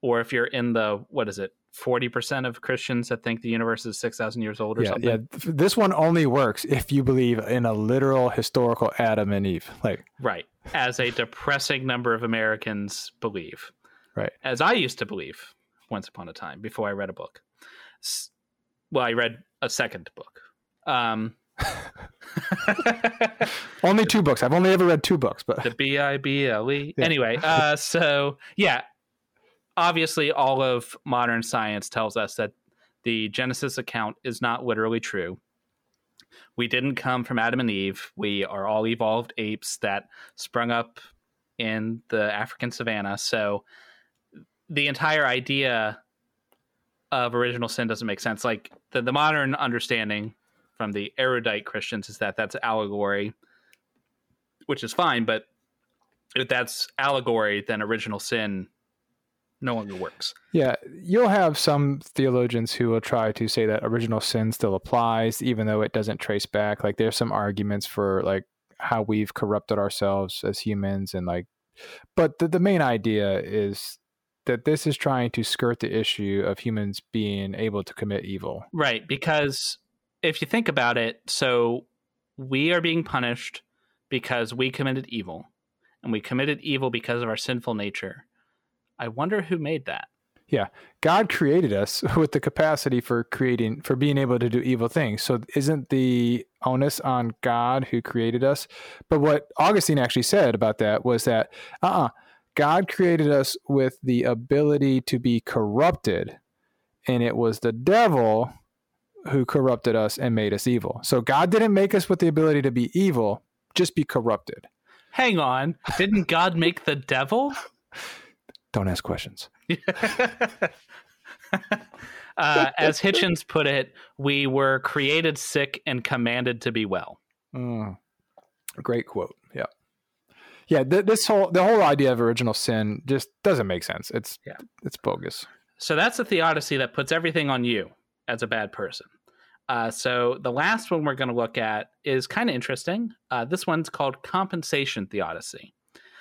[0.02, 3.86] or if you're in the what is it 40% of Christians that think the universe
[3.86, 5.10] is 6000 years old or Yeah, something.
[5.10, 5.18] yeah.
[5.46, 9.70] This one only works if you believe in a literal historical Adam and Eve.
[9.84, 10.46] Like, Right.
[10.74, 13.72] As a depressing number of Americans believe.
[14.16, 14.32] Right.
[14.44, 15.40] As I used to believe
[15.90, 17.42] once upon a time before I read a book.
[18.92, 20.42] Well, I read a second book.
[20.88, 21.36] Um,
[23.84, 24.44] only two books.
[24.44, 26.94] I've only ever read two books, but the B I B L E.
[26.98, 27.06] Yeah.
[27.06, 28.82] Anyway, uh, so yeah,
[29.78, 32.52] obviously, all of modern science tells us that
[33.04, 35.40] the Genesis account is not literally true.
[36.56, 38.12] We didn't come from Adam and Eve.
[38.16, 41.00] We are all evolved apes that sprung up
[41.58, 43.18] in the African savannah.
[43.18, 43.64] So
[44.70, 46.00] the entire idea
[47.12, 48.44] of original sin doesn't make sense.
[48.44, 50.36] Like the, the modern understanding
[50.78, 53.34] from the erudite Christians is that that's allegory,
[54.66, 55.46] which is fine, but
[56.36, 58.68] if that's allegory, then original sin
[59.66, 60.34] no longer works.
[60.54, 65.42] Yeah, you'll have some theologians who will try to say that original sin still applies,
[65.42, 66.84] even though it doesn't trace back.
[66.84, 68.44] Like there's some arguments for like
[68.78, 71.48] how we've corrupted ourselves as humans, and like,
[72.16, 73.98] but the, the main idea is
[74.46, 78.64] that this is trying to skirt the issue of humans being able to commit evil.
[78.72, 79.80] Right, because
[80.22, 81.86] if you think about it, so
[82.38, 83.64] we are being punished
[84.10, 85.50] because we committed evil,
[86.04, 88.26] and we committed evil because of our sinful nature.
[89.00, 90.08] I wonder who made that.
[90.48, 90.68] Yeah.
[91.02, 95.22] God created us with the capacity for creating, for being able to do evil things.
[95.24, 98.68] So isn't the onus on God who created us?
[99.10, 101.50] But what Augustine actually said about that was that,
[101.82, 102.10] uh uh-uh, uh
[102.56, 106.38] God created us with the ability to be corrupted.
[107.06, 108.50] And it was the devil
[109.30, 111.02] who corrupted us and made us evil.
[111.04, 114.68] So God didn't make us with the ability to be evil, just be corrupted.
[115.12, 115.76] Hang on.
[115.98, 117.54] Didn't God make the devil?
[118.76, 119.50] Don't ask questions.
[122.38, 127.22] uh, as Hitchens put it, we were created sick and commanded to be well.
[127.56, 127.96] Mm,
[128.84, 129.34] great quote.
[129.54, 129.68] Yeah,
[130.68, 130.84] yeah.
[130.84, 134.12] Th- this whole the whole idea of original sin just doesn't make sense.
[134.14, 134.58] It's yeah.
[134.84, 135.46] it's bogus.
[135.78, 137.92] So that's a theodicy that puts everything on you
[138.28, 139.08] as a bad person.
[139.70, 143.12] Uh, so the last one we're going to look at is kind of interesting.
[143.32, 145.74] Uh, this one's called compensation theodicy.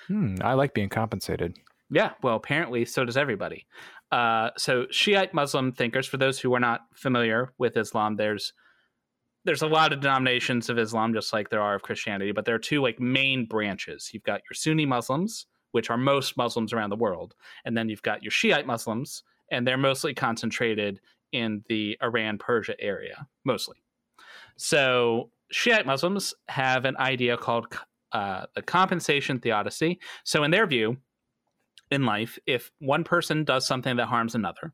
[0.07, 1.57] Hmm, I like being compensated.
[1.89, 3.67] Yeah, well, apparently so does everybody.
[4.11, 8.53] Uh, so Shiite Muslim thinkers, for those who are not familiar with Islam, there's
[9.43, 12.55] there's a lot of denominations of Islam, just like there are of Christianity, but there
[12.55, 14.09] are two like main branches.
[14.11, 18.01] You've got your Sunni Muslims, which are most Muslims around the world, and then you've
[18.01, 20.99] got your Shiite Muslims, and they're mostly concentrated
[21.31, 23.75] in the Iran Persia area, mostly.
[24.57, 27.67] So Shiite Muslims have an idea called
[28.13, 29.99] uh, the compensation theodicy.
[30.23, 30.97] So in their view,
[31.95, 34.73] in life, if one person does something that harms another,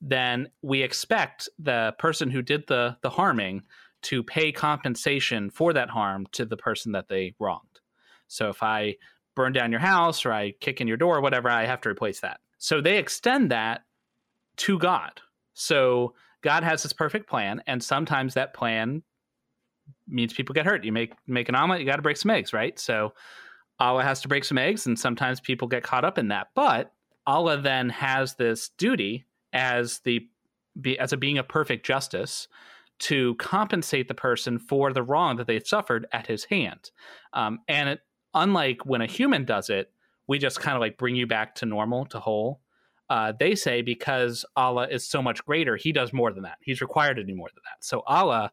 [0.00, 3.62] then we expect the person who did the the harming
[4.02, 7.80] to pay compensation for that harm to the person that they wronged.
[8.28, 8.96] So if I
[9.34, 12.20] burn down your house or I kick in your door, whatever, I have to replace
[12.20, 12.40] that.
[12.58, 13.82] So they extend that
[14.58, 15.20] to God.
[15.54, 19.02] So God has this perfect plan, and sometimes that plan
[20.06, 20.84] means people get hurt.
[20.84, 22.78] You make make an omelet, you got to break some eggs, right?
[22.78, 23.12] So
[23.78, 26.48] Allah has to break some eggs, and sometimes people get caught up in that.
[26.54, 26.92] But
[27.26, 30.26] Allah then has this duty as the
[30.98, 32.48] as a being of perfect justice
[32.98, 36.90] to compensate the person for the wrong that they've suffered at His hand.
[37.32, 38.00] Um, and it,
[38.34, 39.92] unlike when a human does it,
[40.26, 42.60] we just kind of like bring you back to normal, to whole.
[43.08, 46.58] Uh, they say because Allah is so much greater, He does more than that.
[46.62, 47.84] He's required to do more than that.
[47.84, 48.50] So Allah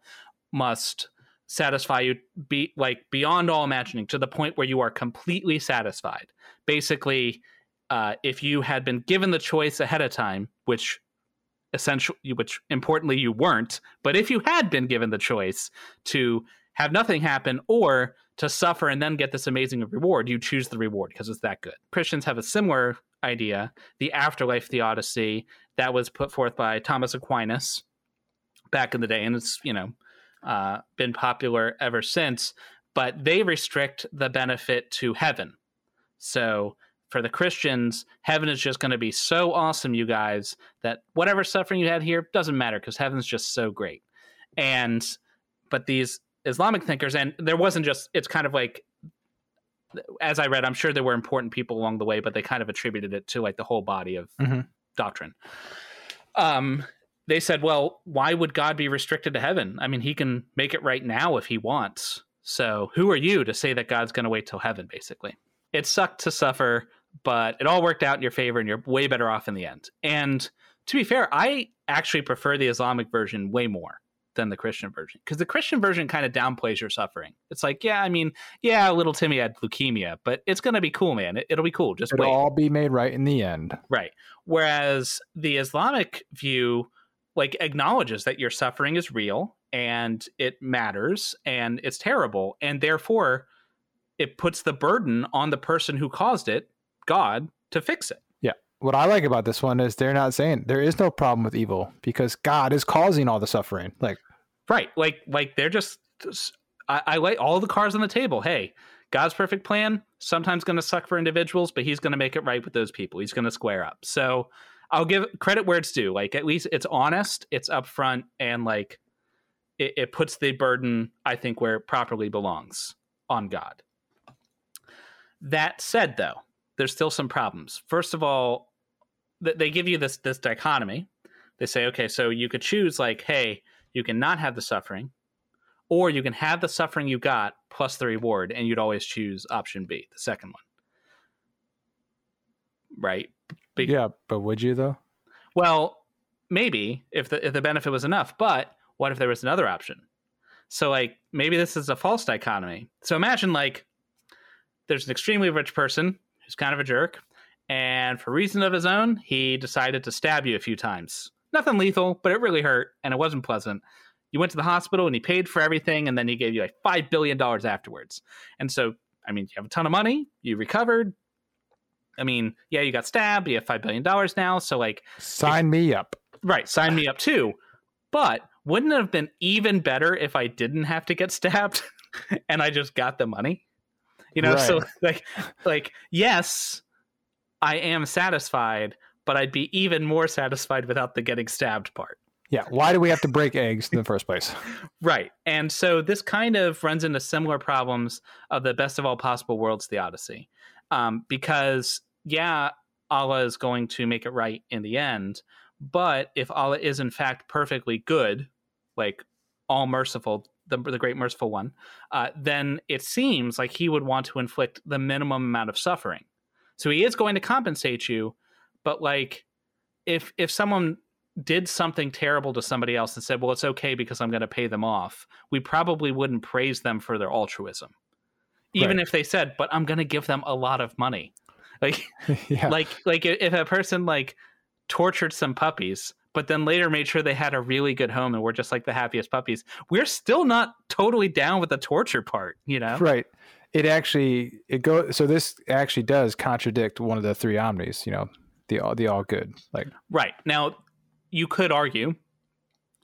[0.52, 1.10] must
[1.54, 2.16] satisfy you
[2.50, 6.26] be like beyond all imagining to the point where you are completely satisfied.
[6.66, 7.44] Basically
[7.92, 11.00] uh, if you had been given the choice ahead of time which
[11.74, 15.70] essentially which importantly you weren't but if you had been given the choice
[16.06, 20.70] to have nothing happen or to suffer and then get this amazing reward you choose
[20.70, 21.76] the reward because it's that good.
[21.92, 25.46] Christians have a similar idea the afterlife theodicy
[25.78, 27.84] that was put forth by thomas aquinas
[28.72, 29.94] back in the day and it's you know
[30.46, 32.54] uh, been popular ever since,
[32.94, 35.54] but they restrict the benefit to heaven.
[36.18, 36.76] So
[37.10, 41.44] for the Christians, heaven is just going to be so awesome, you guys, that whatever
[41.44, 44.04] suffering you had here doesn't matter because heaven's just so great.
[44.58, 45.06] And,
[45.70, 48.84] but these Islamic thinkers, and there wasn't just, it's kind of like,
[50.22, 52.64] as I read, I'm sure there were important people along the way, but they kind
[52.64, 54.62] of attributed it to like the whole body of mm-hmm.
[54.98, 55.36] doctrine.
[56.36, 56.84] Um,
[57.28, 59.78] they said, well, why would God be restricted to heaven?
[59.80, 62.24] I mean, he can make it right now if he wants.
[62.42, 65.36] So who are you to say that God's going to wait till heaven, basically?
[65.72, 66.90] It sucked to suffer,
[67.24, 69.66] but it all worked out in your favor and you're way better off in the
[69.66, 69.90] end.
[70.04, 70.48] And
[70.88, 74.00] to be fair, I actually prefer the Islamic version way more
[74.36, 77.34] than the Christian version because the Christian version kind of downplays your suffering.
[77.52, 78.32] It's like, yeah, I mean,
[78.62, 81.38] yeah, little Timmy had leukemia, but it's going to be cool, man.
[81.38, 81.96] It, will be cool.
[81.96, 82.32] Just It'll wait.
[82.32, 83.78] all be made right in the end.
[83.90, 84.12] Right.
[84.46, 86.90] Whereas the Islamic view
[87.36, 93.48] like acknowledges that your suffering is real and it matters and it's terrible and therefore
[94.18, 96.70] it puts the burden on the person who caused it
[97.06, 98.22] god to fix it.
[98.42, 98.52] Yeah.
[98.80, 101.56] What i like about this one is they're not saying there is no problem with
[101.56, 103.92] evil because god is causing all the suffering.
[104.00, 104.18] Like
[104.70, 104.90] right.
[104.96, 106.00] Like like they're just
[106.88, 108.42] i, I like all the cards on the table.
[108.42, 108.74] Hey
[109.12, 112.44] god's perfect plan sometimes going to suck for individuals but he's going to make it
[112.46, 113.20] right with those people.
[113.20, 113.98] He's going to square up.
[114.04, 114.50] So
[114.94, 116.14] I'll give credit where it's due.
[116.14, 119.00] Like at least it's honest, it's upfront, and like
[119.80, 122.94] it, it puts the burden, I think, where it properly belongs
[123.28, 123.82] on God.
[125.42, 126.36] That said, though,
[126.78, 127.82] there's still some problems.
[127.88, 128.72] First of all,
[129.42, 131.08] they give you this this dichotomy.
[131.58, 135.10] They say, okay, so you could choose like, hey, you can not have the suffering,
[135.90, 139.48] or you can have the suffering you got plus the reward, and you'd always choose
[139.50, 140.64] option B, the second one.
[143.00, 143.30] Right?
[143.76, 144.98] Be- yeah, but would you though?
[145.56, 145.98] Well,
[146.50, 150.02] maybe if the if the benefit was enough, but what if there was another option?
[150.70, 152.90] So like maybe this is a false dichotomy.
[153.04, 153.86] So imagine like
[154.88, 157.20] there's an extremely rich person who's kind of a jerk,
[157.70, 161.32] and for reason of his own, he decided to stab you a few times.
[161.54, 163.84] Nothing lethal, but it really hurt, and it wasn't pleasant.
[164.32, 166.62] You went to the hospital and he paid for everything, and then he gave you
[166.62, 168.22] like five billion dollars afterwards.
[168.60, 168.96] And so,
[169.28, 171.14] I mean, you have a ton of money, you recovered.
[172.18, 175.70] I mean, yeah, you got stabbed, you have five billion dollars now, so like sign
[175.70, 176.16] me up.
[176.44, 177.54] Right, sign me up too.
[178.12, 181.82] But wouldn't it have been even better if I didn't have to get stabbed
[182.50, 183.66] and I just got the money?
[184.36, 184.60] You know, right.
[184.60, 185.24] so like
[185.66, 186.82] like yes,
[187.62, 188.96] I am satisfied,
[189.26, 192.18] but I'd be even more satisfied without the getting stabbed part.
[192.54, 192.66] Yeah.
[192.70, 194.54] Why do we have to break eggs in the first place?
[195.02, 195.32] right.
[195.48, 198.22] And so this kind of runs into similar problems
[198.52, 200.50] of the best of all possible worlds, theodicy.
[200.92, 202.72] Um, because, yeah,
[203.10, 205.42] Allah is going to make it right in the end.
[205.80, 208.48] But if Allah is in fact perfectly good,
[208.96, 209.24] like
[209.68, 211.72] all merciful, the, the great merciful one,
[212.12, 216.24] uh, then it seems like he would want to inflict the minimum amount of suffering.
[216.78, 218.36] So he is going to compensate you,
[218.84, 219.46] but like
[220.06, 220.98] if if someone
[221.42, 224.48] did something terrible to somebody else and said, "Well, it's okay because I'm going to
[224.48, 227.92] pay them off," we probably wouldn't praise them for their altruism,
[228.74, 229.04] even right.
[229.04, 231.34] if they said, "But I'm going to give them a lot of money."
[231.82, 232.02] Like,
[232.48, 232.70] yeah.
[232.70, 234.38] like, like if a person like
[234.88, 238.42] tortured some puppies, but then later made sure they had a really good home and
[238.42, 242.58] were just like the happiest puppies, we're still not totally down with the torture part,
[242.66, 242.98] you know?
[243.00, 243.26] Right
[243.74, 248.12] it actually it go so this actually does contradict one of the three omnis you
[248.12, 248.30] know
[248.70, 250.76] the all the all good like right now
[251.32, 252.14] you could argue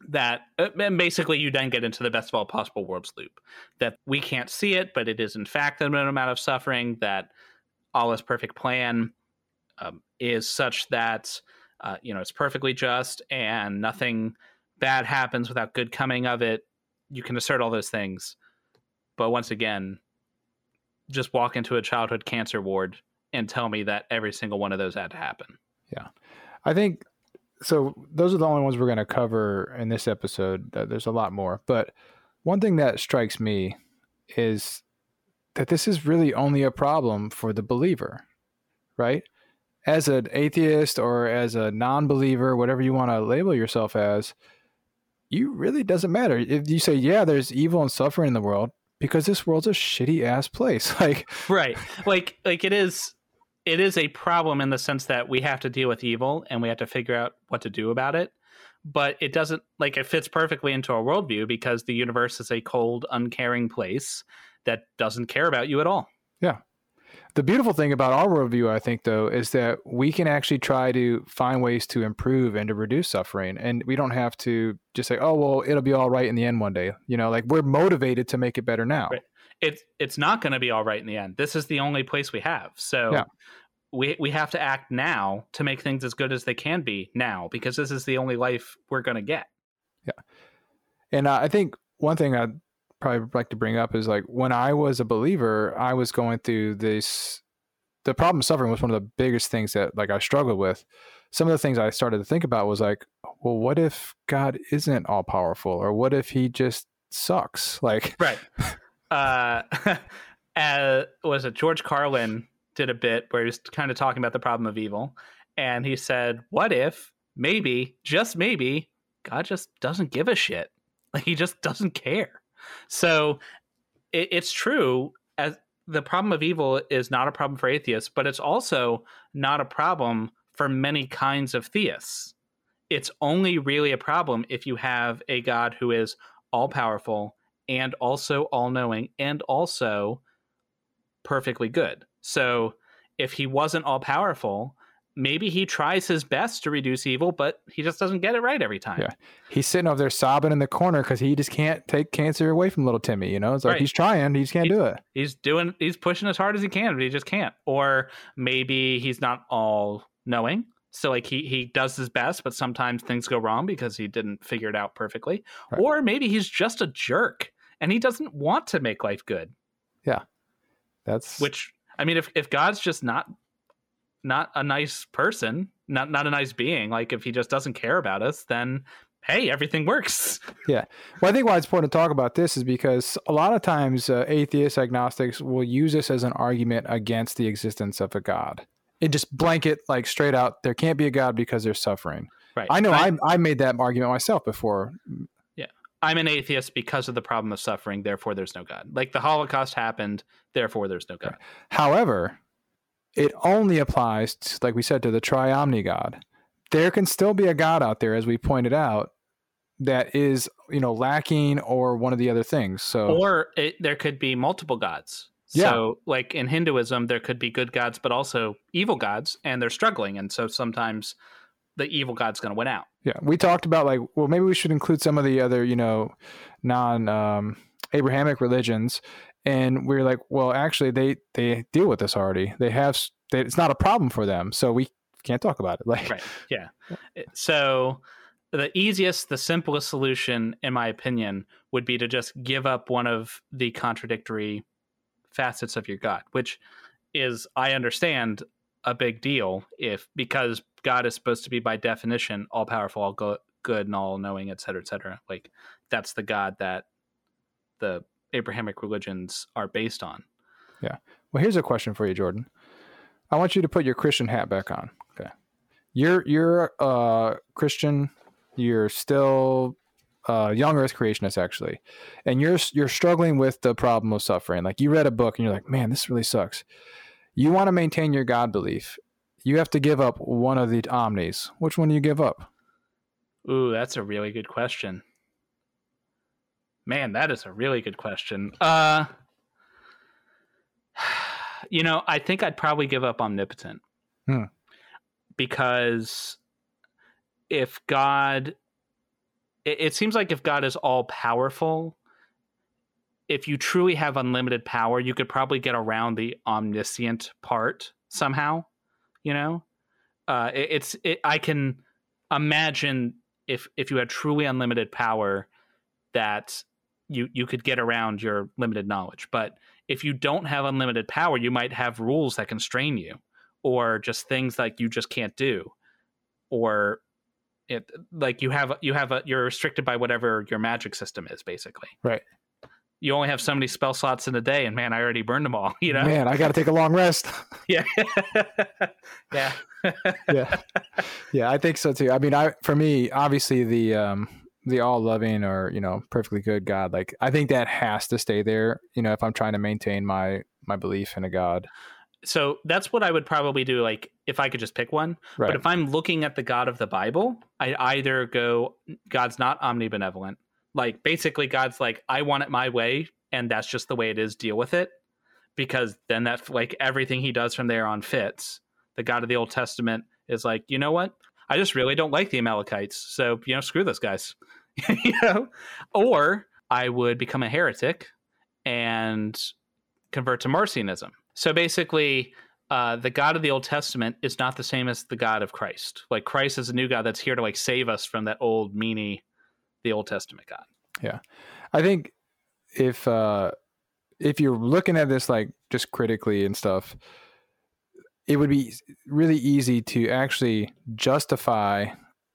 [0.07, 3.39] that uh, and basically you then get into the best of all possible worlds loop
[3.79, 7.29] that we can't see it but it is in fact minimum amount of suffering that
[7.93, 9.11] allah's perfect plan
[9.79, 11.41] um, is such that
[11.81, 14.33] uh, you know it's perfectly just and nothing
[14.79, 16.61] bad happens without good coming of it
[17.09, 18.37] you can assert all those things
[19.17, 19.99] but once again
[21.09, 22.97] just walk into a childhood cancer ward
[23.33, 25.57] and tell me that every single one of those had to happen.
[25.91, 26.07] Yeah.
[26.65, 27.03] I think
[27.61, 30.71] so those are the only ones we're going to cover in this episode.
[30.71, 31.91] There's a lot more, but
[32.43, 33.75] one thing that strikes me
[34.37, 34.83] is
[35.55, 38.25] that this is really only a problem for the believer,
[38.97, 39.23] right?
[39.85, 44.33] As an atheist or as a non-believer, whatever you want to label yourself as,
[45.29, 46.37] you really doesn't matter.
[46.37, 49.71] If you say, yeah, there's evil and suffering in the world, because this world's a
[49.71, 50.93] shitty ass place.
[50.99, 53.13] Like right, like like it is.
[53.69, 56.59] It is a problem in the sense that we have to deal with evil and
[56.59, 58.33] we have to figure out what to do about it.
[58.83, 62.61] But it doesn't like it fits perfectly into our worldview because the universe is a
[62.61, 64.23] cold, uncaring place
[64.65, 66.07] that doesn't care about you at all.
[66.41, 66.57] Yeah.
[67.35, 70.91] The beautiful thing about our worldview, I think, though, is that we can actually try
[70.91, 73.55] to find ways to improve and to reduce suffering.
[73.59, 76.45] And we don't have to just say, oh, well, it'll be all right in the
[76.45, 76.93] end one day.
[77.05, 79.09] You know, like we're motivated to make it better now.
[79.11, 79.21] Right.
[79.61, 81.35] It's, it's not going to be all right in the end.
[81.37, 82.71] This is the only place we have.
[82.75, 83.25] So yeah.
[83.91, 87.09] We, we have to act now to make things as good as they can be
[87.15, 89.47] now because this is the only life we're going to get.
[90.05, 90.13] Yeah.
[91.11, 92.59] And uh, I think one thing I'd
[92.99, 96.39] probably like to bring up is like when I was a believer, I was going
[96.39, 97.41] through this.
[98.05, 100.85] The problem of suffering was one of the biggest things that like I struggled with.
[101.31, 103.05] Some of the things I started to think about was like,
[103.41, 107.83] well, what if God isn't all powerful, or what if He just sucks?
[107.83, 108.39] Like, right.
[109.11, 109.61] uh,
[110.55, 112.47] uh, was it George Carlin
[112.79, 115.15] did a bit where he was kind of talking about the problem of evil,
[115.57, 118.89] and he said, "What if maybe, just maybe,
[119.23, 120.71] God just doesn't give a shit?
[121.13, 122.41] Like He just doesn't care."
[122.87, 123.39] So
[124.13, 128.27] it, it's true as the problem of evil is not a problem for atheists, but
[128.27, 132.35] it's also not a problem for many kinds of theists.
[132.89, 136.15] It's only really a problem if you have a God who is
[136.53, 137.35] all powerful
[137.67, 140.21] and also all knowing and also
[141.23, 142.05] perfectly good.
[142.21, 142.75] So
[143.17, 144.75] if he wasn't all powerful,
[145.15, 148.61] maybe he tries his best to reduce evil, but he just doesn't get it right
[148.61, 149.01] every time.
[149.01, 149.13] Yeah.
[149.49, 152.69] He's sitting over there sobbing in the corner because he just can't take cancer away
[152.69, 153.31] from little Timmy.
[153.31, 153.81] You know, it's like right.
[153.81, 154.99] he's trying, he just can't he's, do it.
[155.13, 157.53] He's doing, he's pushing as hard as he can, but he just can't.
[157.65, 160.65] Or maybe he's not all knowing.
[160.91, 164.43] So like he he does his best, but sometimes things go wrong because he didn't
[164.43, 165.43] figure it out perfectly.
[165.71, 165.81] Right.
[165.81, 169.53] Or maybe he's just a jerk and he doesn't want to make life good.
[170.05, 170.23] Yeah.
[171.05, 173.27] That's which I mean if if God's just not
[174.23, 176.89] not a nice person, not not a nice being.
[176.89, 178.85] Like if he just doesn't care about us, then
[179.21, 180.39] hey, everything works.
[180.67, 180.85] Yeah.
[181.19, 183.63] Well, I think why it's important to talk about this is because a lot of
[183.63, 188.21] times uh, atheists, agnostics will use this as an argument against the existence of a
[188.21, 188.67] God.
[189.01, 190.61] It just blanket like straight out.
[190.61, 192.27] There can't be a God because there's suffering.
[192.55, 192.67] Right.
[192.69, 192.91] I know.
[192.91, 194.93] I I made that argument myself before.
[196.01, 198.03] I'm an atheist because of the problem of suffering.
[198.03, 198.89] Therefore, there's no God.
[198.93, 200.23] Like the Holocaust happened.
[200.53, 201.35] Therefore, there's no God.
[201.71, 202.39] However,
[203.15, 206.23] it only applies, to, like we said, to the triomni God.
[206.71, 209.11] There can still be a God out there, as we pointed out,
[209.79, 212.83] that is you know lacking or one of the other things.
[212.83, 215.29] So or it, there could be multiple gods.
[215.51, 215.71] Yeah.
[215.71, 219.69] So, like in Hinduism, there could be good gods, but also evil gods, and they're
[219.71, 221.15] struggling, and so sometimes
[221.75, 222.85] the evil god's going to win out.
[223.03, 225.75] Yeah, we talked about like, well, maybe we should include some of the other, you
[225.75, 226.11] know,
[226.63, 227.57] non um,
[227.93, 229.01] Abrahamic religions,
[229.45, 232.53] and we're like, well, actually, they they deal with this already.
[232.59, 232.99] They have
[233.31, 234.89] they, it's not a problem for them, so we
[235.23, 235.87] can't talk about it.
[235.87, 236.23] Like, Right.
[236.49, 236.67] Yeah.
[237.33, 238.01] So
[238.51, 243.07] the easiest, the simplest solution, in my opinion, would be to just give up one
[243.07, 244.63] of the contradictory
[245.31, 246.59] facets of your God, which
[247.13, 248.43] is, I understand,
[248.83, 253.13] a big deal if because God is supposed to be by definition all powerful, all
[253.13, 255.19] go- good, and all knowing, et cetera, et cetera.
[255.29, 255.51] Like
[255.89, 256.85] that's the God that
[257.79, 258.03] the
[258.33, 260.23] Abrahamic religions are based on.
[260.81, 260.97] Yeah.
[261.31, 262.45] Well, here's a question for you, Jordan.
[263.31, 264.89] I want you to put your Christian hat back on.
[265.19, 265.29] Okay.
[265.93, 268.09] You're you're a Christian.
[268.55, 269.77] You're still
[270.27, 271.79] uh, a young Earth creationist, actually,
[272.25, 274.63] and you're you're struggling with the problem of suffering.
[274.63, 276.63] Like you read a book and you're like, man, this really sucks.
[277.39, 278.99] You want to maintain your God belief.
[279.45, 281.51] You have to give up one of the omnis.
[281.57, 282.51] Which one do you give up?
[283.49, 285.03] Ooh, that's a really good question.
[286.85, 288.51] Man, that is a really good question.
[288.59, 289.05] Uh
[291.69, 293.79] you know, I think I'd probably give up omnipotent.
[294.27, 294.43] Hmm.
[295.37, 296.35] Because
[297.49, 298.53] if God
[299.63, 301.95] it, it seems like if God is all powerful,
[303.29, 308.65] if you truly have unlimited power, you could probably get around the omniscient part somehow,
[309.23, 309.63] you know?
[310.27, 311.81] Uh it, it's it, I can
[312.31, 313.15] imagine
[313.47, 315.47] if if you had truly unlimited power
[316.13, 316.63] that
[317.07, 319.57] you you could get around your limited knowledge but
[319.87, 323.15] if you don't have unlimited power you might have rules that constrain you
[323.63, 325.71] or just things like you just can't do
[326.51, 326.99] or
[327.67, 331.41] it like you have you have a you're restricted by whatever your magic system is
[331.41, 332.21] basically Right.
[333.01, 335.45] You only have so many spell slots in a day and man i already burned
[335.45, 337.27] them all you know Man, I got to take a long rest.
[337.67, 337.83] yeah
[339.33, 339.51] yeah
[340.31, 340.57] yeah,
[341.31, 342.11] yeah, I think so too.
[342.11, 344.27] I mean, I for me, obviously the um
[344.65, 348.17] the all loving or you know perfectly good God, like I think that has to
[348.17, 348.81] stay there.
[348.95, 351.67] You know, if I'm trying to maintain my my belief in a God,
[352.25, 353.81] so that's what I would probably do.
[353.81, 355.17] Like if I could just pick one.
[355.37, 355.47] right?
[355.47, 358.75] But if I'm looking at the God of the Bible, I either go,
[359.07, 360.35] God's not omnibenevolent.
[360.73, 364.19] Like basically, God's like, I want it my way, and that's just the way it
[364.19, 364.35] is.
[364.35, 364.89] Deal with it,
[365.55, 368.61] because then that like everything He does from there on fits.
[368.97, 371.13] The God of the Old Testament is like, you know what?
[371.49, 374.35] I just really don't like the Amalekites, so you know, screw those guys.
[375.03, 375.47] you know,
[375.93, 378.07] or I would become a heretic
[378.65, 379.41] and
[380.11, 381.09] convert to Marcionism.
[381.33, 382.33] So basically,
[382.69, 385.51] uh, the God of the Old Testament is not the same as the God of
[385.51, 386.03] Christ.
[386.11, 388.75] Like Christ is a new God that's here to like save us from that old
[388.75, 389.21] meanie,
[389.83, 390.63] the Old Testament God.
[391.01, 391.19] Yeah.
[391.73, 392.11] I think
[392.75, 393.51] if uh
[394.19, 396.95] if you're looking at this like just critically and stuff,
[398.27, 398.73] it would be
[399.07, 401.87] really easy to actually justify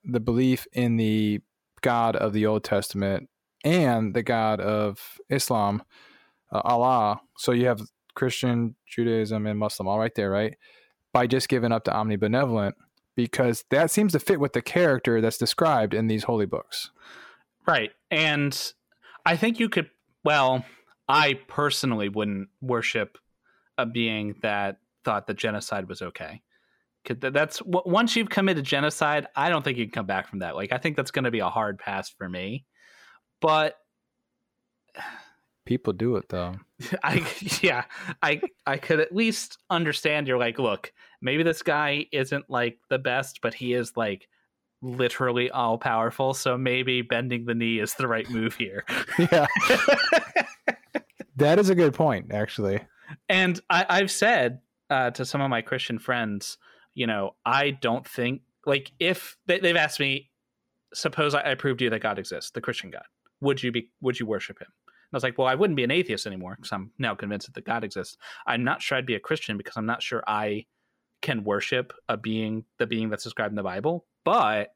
[0.04, 1.40] the belief in the
[1.82, 3.28] God of the Old Testament
[3.64, 5.82] and the God of Islam,
[6.52, 7.20] uh, Allah.
[7.36, 7.80] So you have
[8.14, 10.54] Christian, Judaism, and Muslim all right there, right?
[11.12, 12.72] By just giving up to omnibenevolent,
[13.16, 16.90] because that seems to fit with the character that's described in these holy books.
[17.66, 17.90] Right.
[18.10, 18.72] And
[19.24, 19.90] I think you could,
[20.22, 20.64] well,
[21.08, 23.18] I personally wouldn't worship
[23.78, 26.42] a being that thought that genocide was okay.
[27.06, 30.56] That's once you've committed genocide, I don't think you can come back from that.
[30.56, 32.64] Like, I think that's going to be a hard pass for me.
[33.42, 33.76] But
[35.66, 36.54] People do it though.
[37.02, 37.26] I
[37.62, 37.84] yeah,
[38.22, 40.92] I I could at least understand you're like, look,
[41.22, 44.28] maybe this guy isn't like the best, but he is like
[44.84, 48.84] literally all powerful, so maybe bending the knee is the right move here.
[49.18, 49.46] yeah,
[51.36, 52.80] that is a good point, actually.
[53.28, 54.60] and I, I've said
[54.90, 56.58] uh, to some of my Christian friends,
[56.94, 60.30] you know, I don't think like if they, they've asked me,
[60.92, 63.04] suppose I, I proved to you that God exists, the Christian God,
[63.40, 64.68] would you be would you worship him?
[64.86, 67.52] And I was like, well, I wouldn't be an atheist anymore because I'm now convinced
[67.52, 68.16] that God exists.
[68.46, 70.66] I'm not sure I'd be a Christian because I'm not sure I
[71.24, 74.04] can worship a being, the being that's described in the Bible.
[74.24, 74.74] But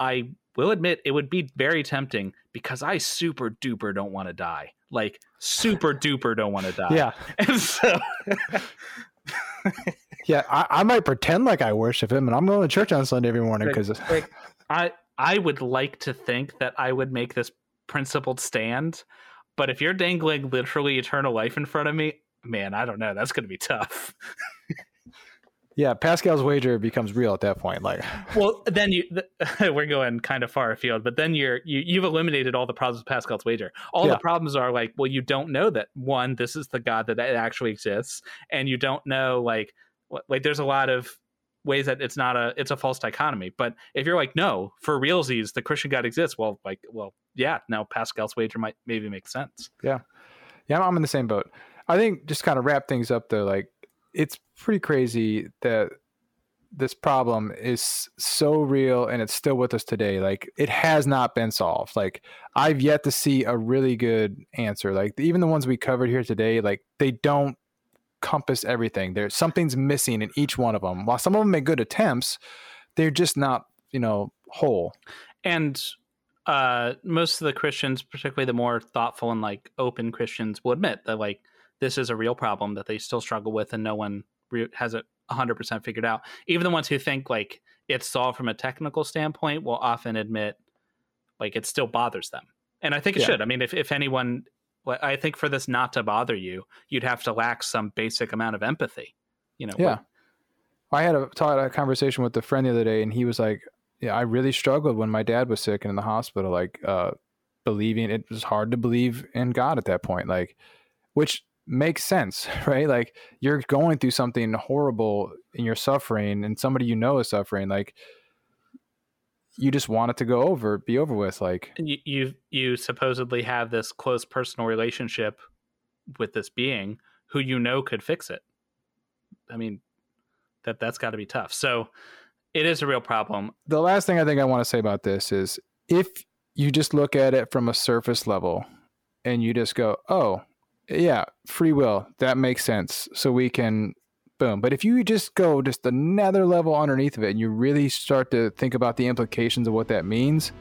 [0.00, 4.34] I will admit it would be very tempting because I super duper don't want to
[4.34, 4.72] die.
[4.90, 6.88] Like super duper don't want to die.
[6.90, 7.98] Yeah, And so
[10.26, 10.42] yeah.
[10.50, 13.28] I, I might pretend like I worship him, and I'm going to church on Sunday
[13.28, 14.28] every morning because like
[14.68, 17.52] I I would like to think that I would make this
[17.86, 19.04] principled stand,
[19.56, 22.14] but if you're dangling literally eternal life in front of me,
[22.44, 23.14] man, I don't know.
[23.14, 24.14] That's going to be tough.
[25.76, 27.82] Yeah, Pascal's wager becomes real at that point.
[27.82, 28.02] Like,
[28.34, 29.04] well, then you
[29.60, 33.00] we're going kind of far afield, but then you're you you've eliminated all the problems
[33.00, 33.70] with Pascal's wager.
[33.92, 34.12] All Yeah.
[34.14, 37.18] the problems are like, well, you don't know that one, this is the God that
[37.20, 39.72] actually exists, and you don't know like
[40.28, 41.10] like there's a lot of
[41.64, 43.50] ways that it's not a it's a false dichotomy.
[43.58, 47.58] But if you're like, no, for realsies, the Christian God exists, well, like, well, yeah,
[47.68, 49.68] now Pascal's wager might maybe make sense.
[49.82, 49.98] yeah,
[50.70, 51.50] I'm- I'm in the same boat.
[51.88, 53.44] I think just kind of wrap things up though.
[53.44, 53.68] Like,
[54.16, 55.90] it's pretty crazy that
[56.72, 60.20] this problem is so real and it's still with us today.
[60.20, 61.96] Like, it has not been solved.
[61.96, 62.22] Like,
[62.54, 64.92] I've yet to see a really good answer.
[64.92, 67.56] Like, even the ones we covered here today, like, they don't
[68.20, 69.14] compass everything.
[69.14, 71.06] There's something's missing in each one of them.
[71.06, 72.38] While some of them make good attempts,
[72.96, 74.92] they're just not, you know, whole.
[75.44, 75.82] and
[76.46, 81.00] uh most of the christians particularly the more thoughtful and like open christians will admit
[81.04, 81.40] that like
[81.80, 84.94] this is a real problem that they still struggle with and no one re- has
[84.94, 89.04] it 100% figured out even the ones who think like it's solved from a technical
[89.04, 90.56] standpoint will often admit
[91.40, 92.44] like it still bothers them
[92.80, 93.26] and i think it Yeah.
[93.26, 94.44] should i mean if, if anyone
[94.86, 98.54] i think for this not to bother you you'd have to lack some basic amount
[98.54, 99.14] of empathy
[99.58, 99.98] you know Yeah.
[100.92, 103.40] I had a, talk, a conversation with a friend the other day, and he was
[103.40, 103.60] like,
[104.00, 106.52] "Yeah, I really struggled when my dad was sick and in the hospital.
[106.52, 107.10] Like, uh,
[107.64, 110.28] believing it was hard to believe in God at that point.
[110.28, 110.56] Like,
[111.14, 112.88] which makes sense, right?
[112.88, 117.68] Like, you're going through something horrible and you're suffering, and somebody you know is suffering.
[117.68, 117.94] Like,
[119.58, 121.40] you just want it to go over, be over with.
[121.40, 125.40] Like, you you you supposedly have this close personal relationship
[126.18, 126.98] with this being
[127.30, 128.42] who you know could fix it.
[129.50, 129.80] I mean,
[130.64, 131.52] that that's got to be tough.
[131.52, 131.88] So
[132.54, 133.52] it is a real problem.
[133.66, 135.58] the last thing I think I want to say about this is
[135.88, 136.08] if
[136.54, 138.64] you just look at it from a surface level
[139.24, 140.42] and you just go, oh,
[140.88, 143.08] yeah, free will, that makes sense.
[143.14, 143.94] So we can,
[144.38, 144.60] boom.
[144.60, 148.30] But if you just go just another level underneath of it and you really start
[148.30, 150.52] to think about the implications of what that means,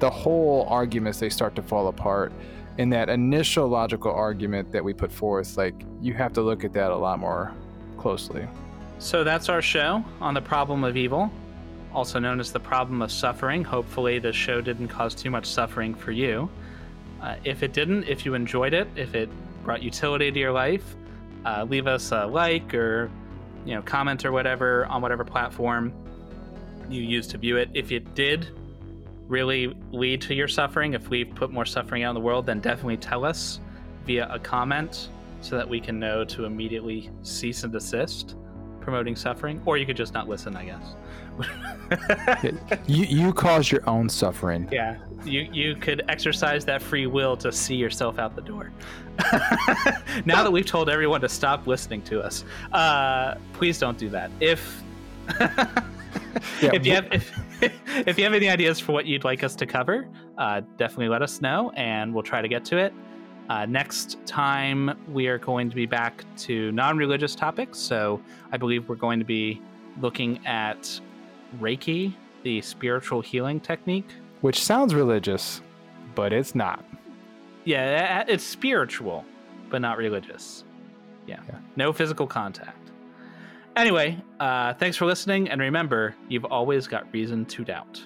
[0.00, 2.32] the whole arguments, they start to fall apart.
[2.78, 6.72] In that initial logical argument that we put forth, like you have to look at
[6.72, 7.52] that a lot more
[7.98, 8.46] closely.
[8.98, 11.30] So that's our show on the problem of evil,
[11.92, 13.64] also known as the problem of suffering.
[13.64, 16.48] Hopefully, this show didn't cause too much suffering for you.
[17.20, 19.28] Uh, if it didn't, if you enjoyed it, if it
[19.70, 20.96] brought utility to your life,
[21.46, 23.08] uh, leave us a like or
[23.64, 25.92] you know comment or whatever on whatever platform
[26.88, 27.68] you use to view it.
[27.72, 28.48] If it did
[29.28, 32.58] really lead to your suffering, if we've put more suffering out in the world, then
[32.58, 33.60] definitely tell us
[34.06, 35.10] via a comment
[35.40, 38.34] so that we can know to immediately cease and desist
[38.90, 39.62] promoting suffering.
[39.64, 40.94] Or you could just not listen, I guess.
[42.86, 44.68] You you cause your own suffering.
[44.70, 48.72] yeah, you you could exercise that free will to see yourself out the door.
[50.24, 54.30] now that we've told everyone to stop listening to us, uh, please don't do that.
[54.40, 54.82] If
[56.62, 57.32] Yeah, if you have if,
[58.06, 61.22] if you have any ideas for what you'd like us to cover, uh, definitely let
[61.22, 62.92] us know, and we'll try to get to it.
[63.50, 67.78] Uh, next time, we are going to be back to non-religious topics.
[67.80, 68.20] So
[68.52, 69.60] I believe we're going to be
[70.00, 71.00] looking at
[71.60, 74.08] Reiki, the spiritual healing technique.
[74.40, 75.60] which sounds religious,
[76.14, 76.82] but it's not.
[77.64, 79.24] Yeah, it's spiritual,
[79.68, 80.64] but not religious.
[81.26, 81.58] Yeah, Yeah.
[81.76, 82.92] no physical contact.
[83.76, 88.02] Anyway, uh, thanks for listening, and remember, you've always got reason to doubt.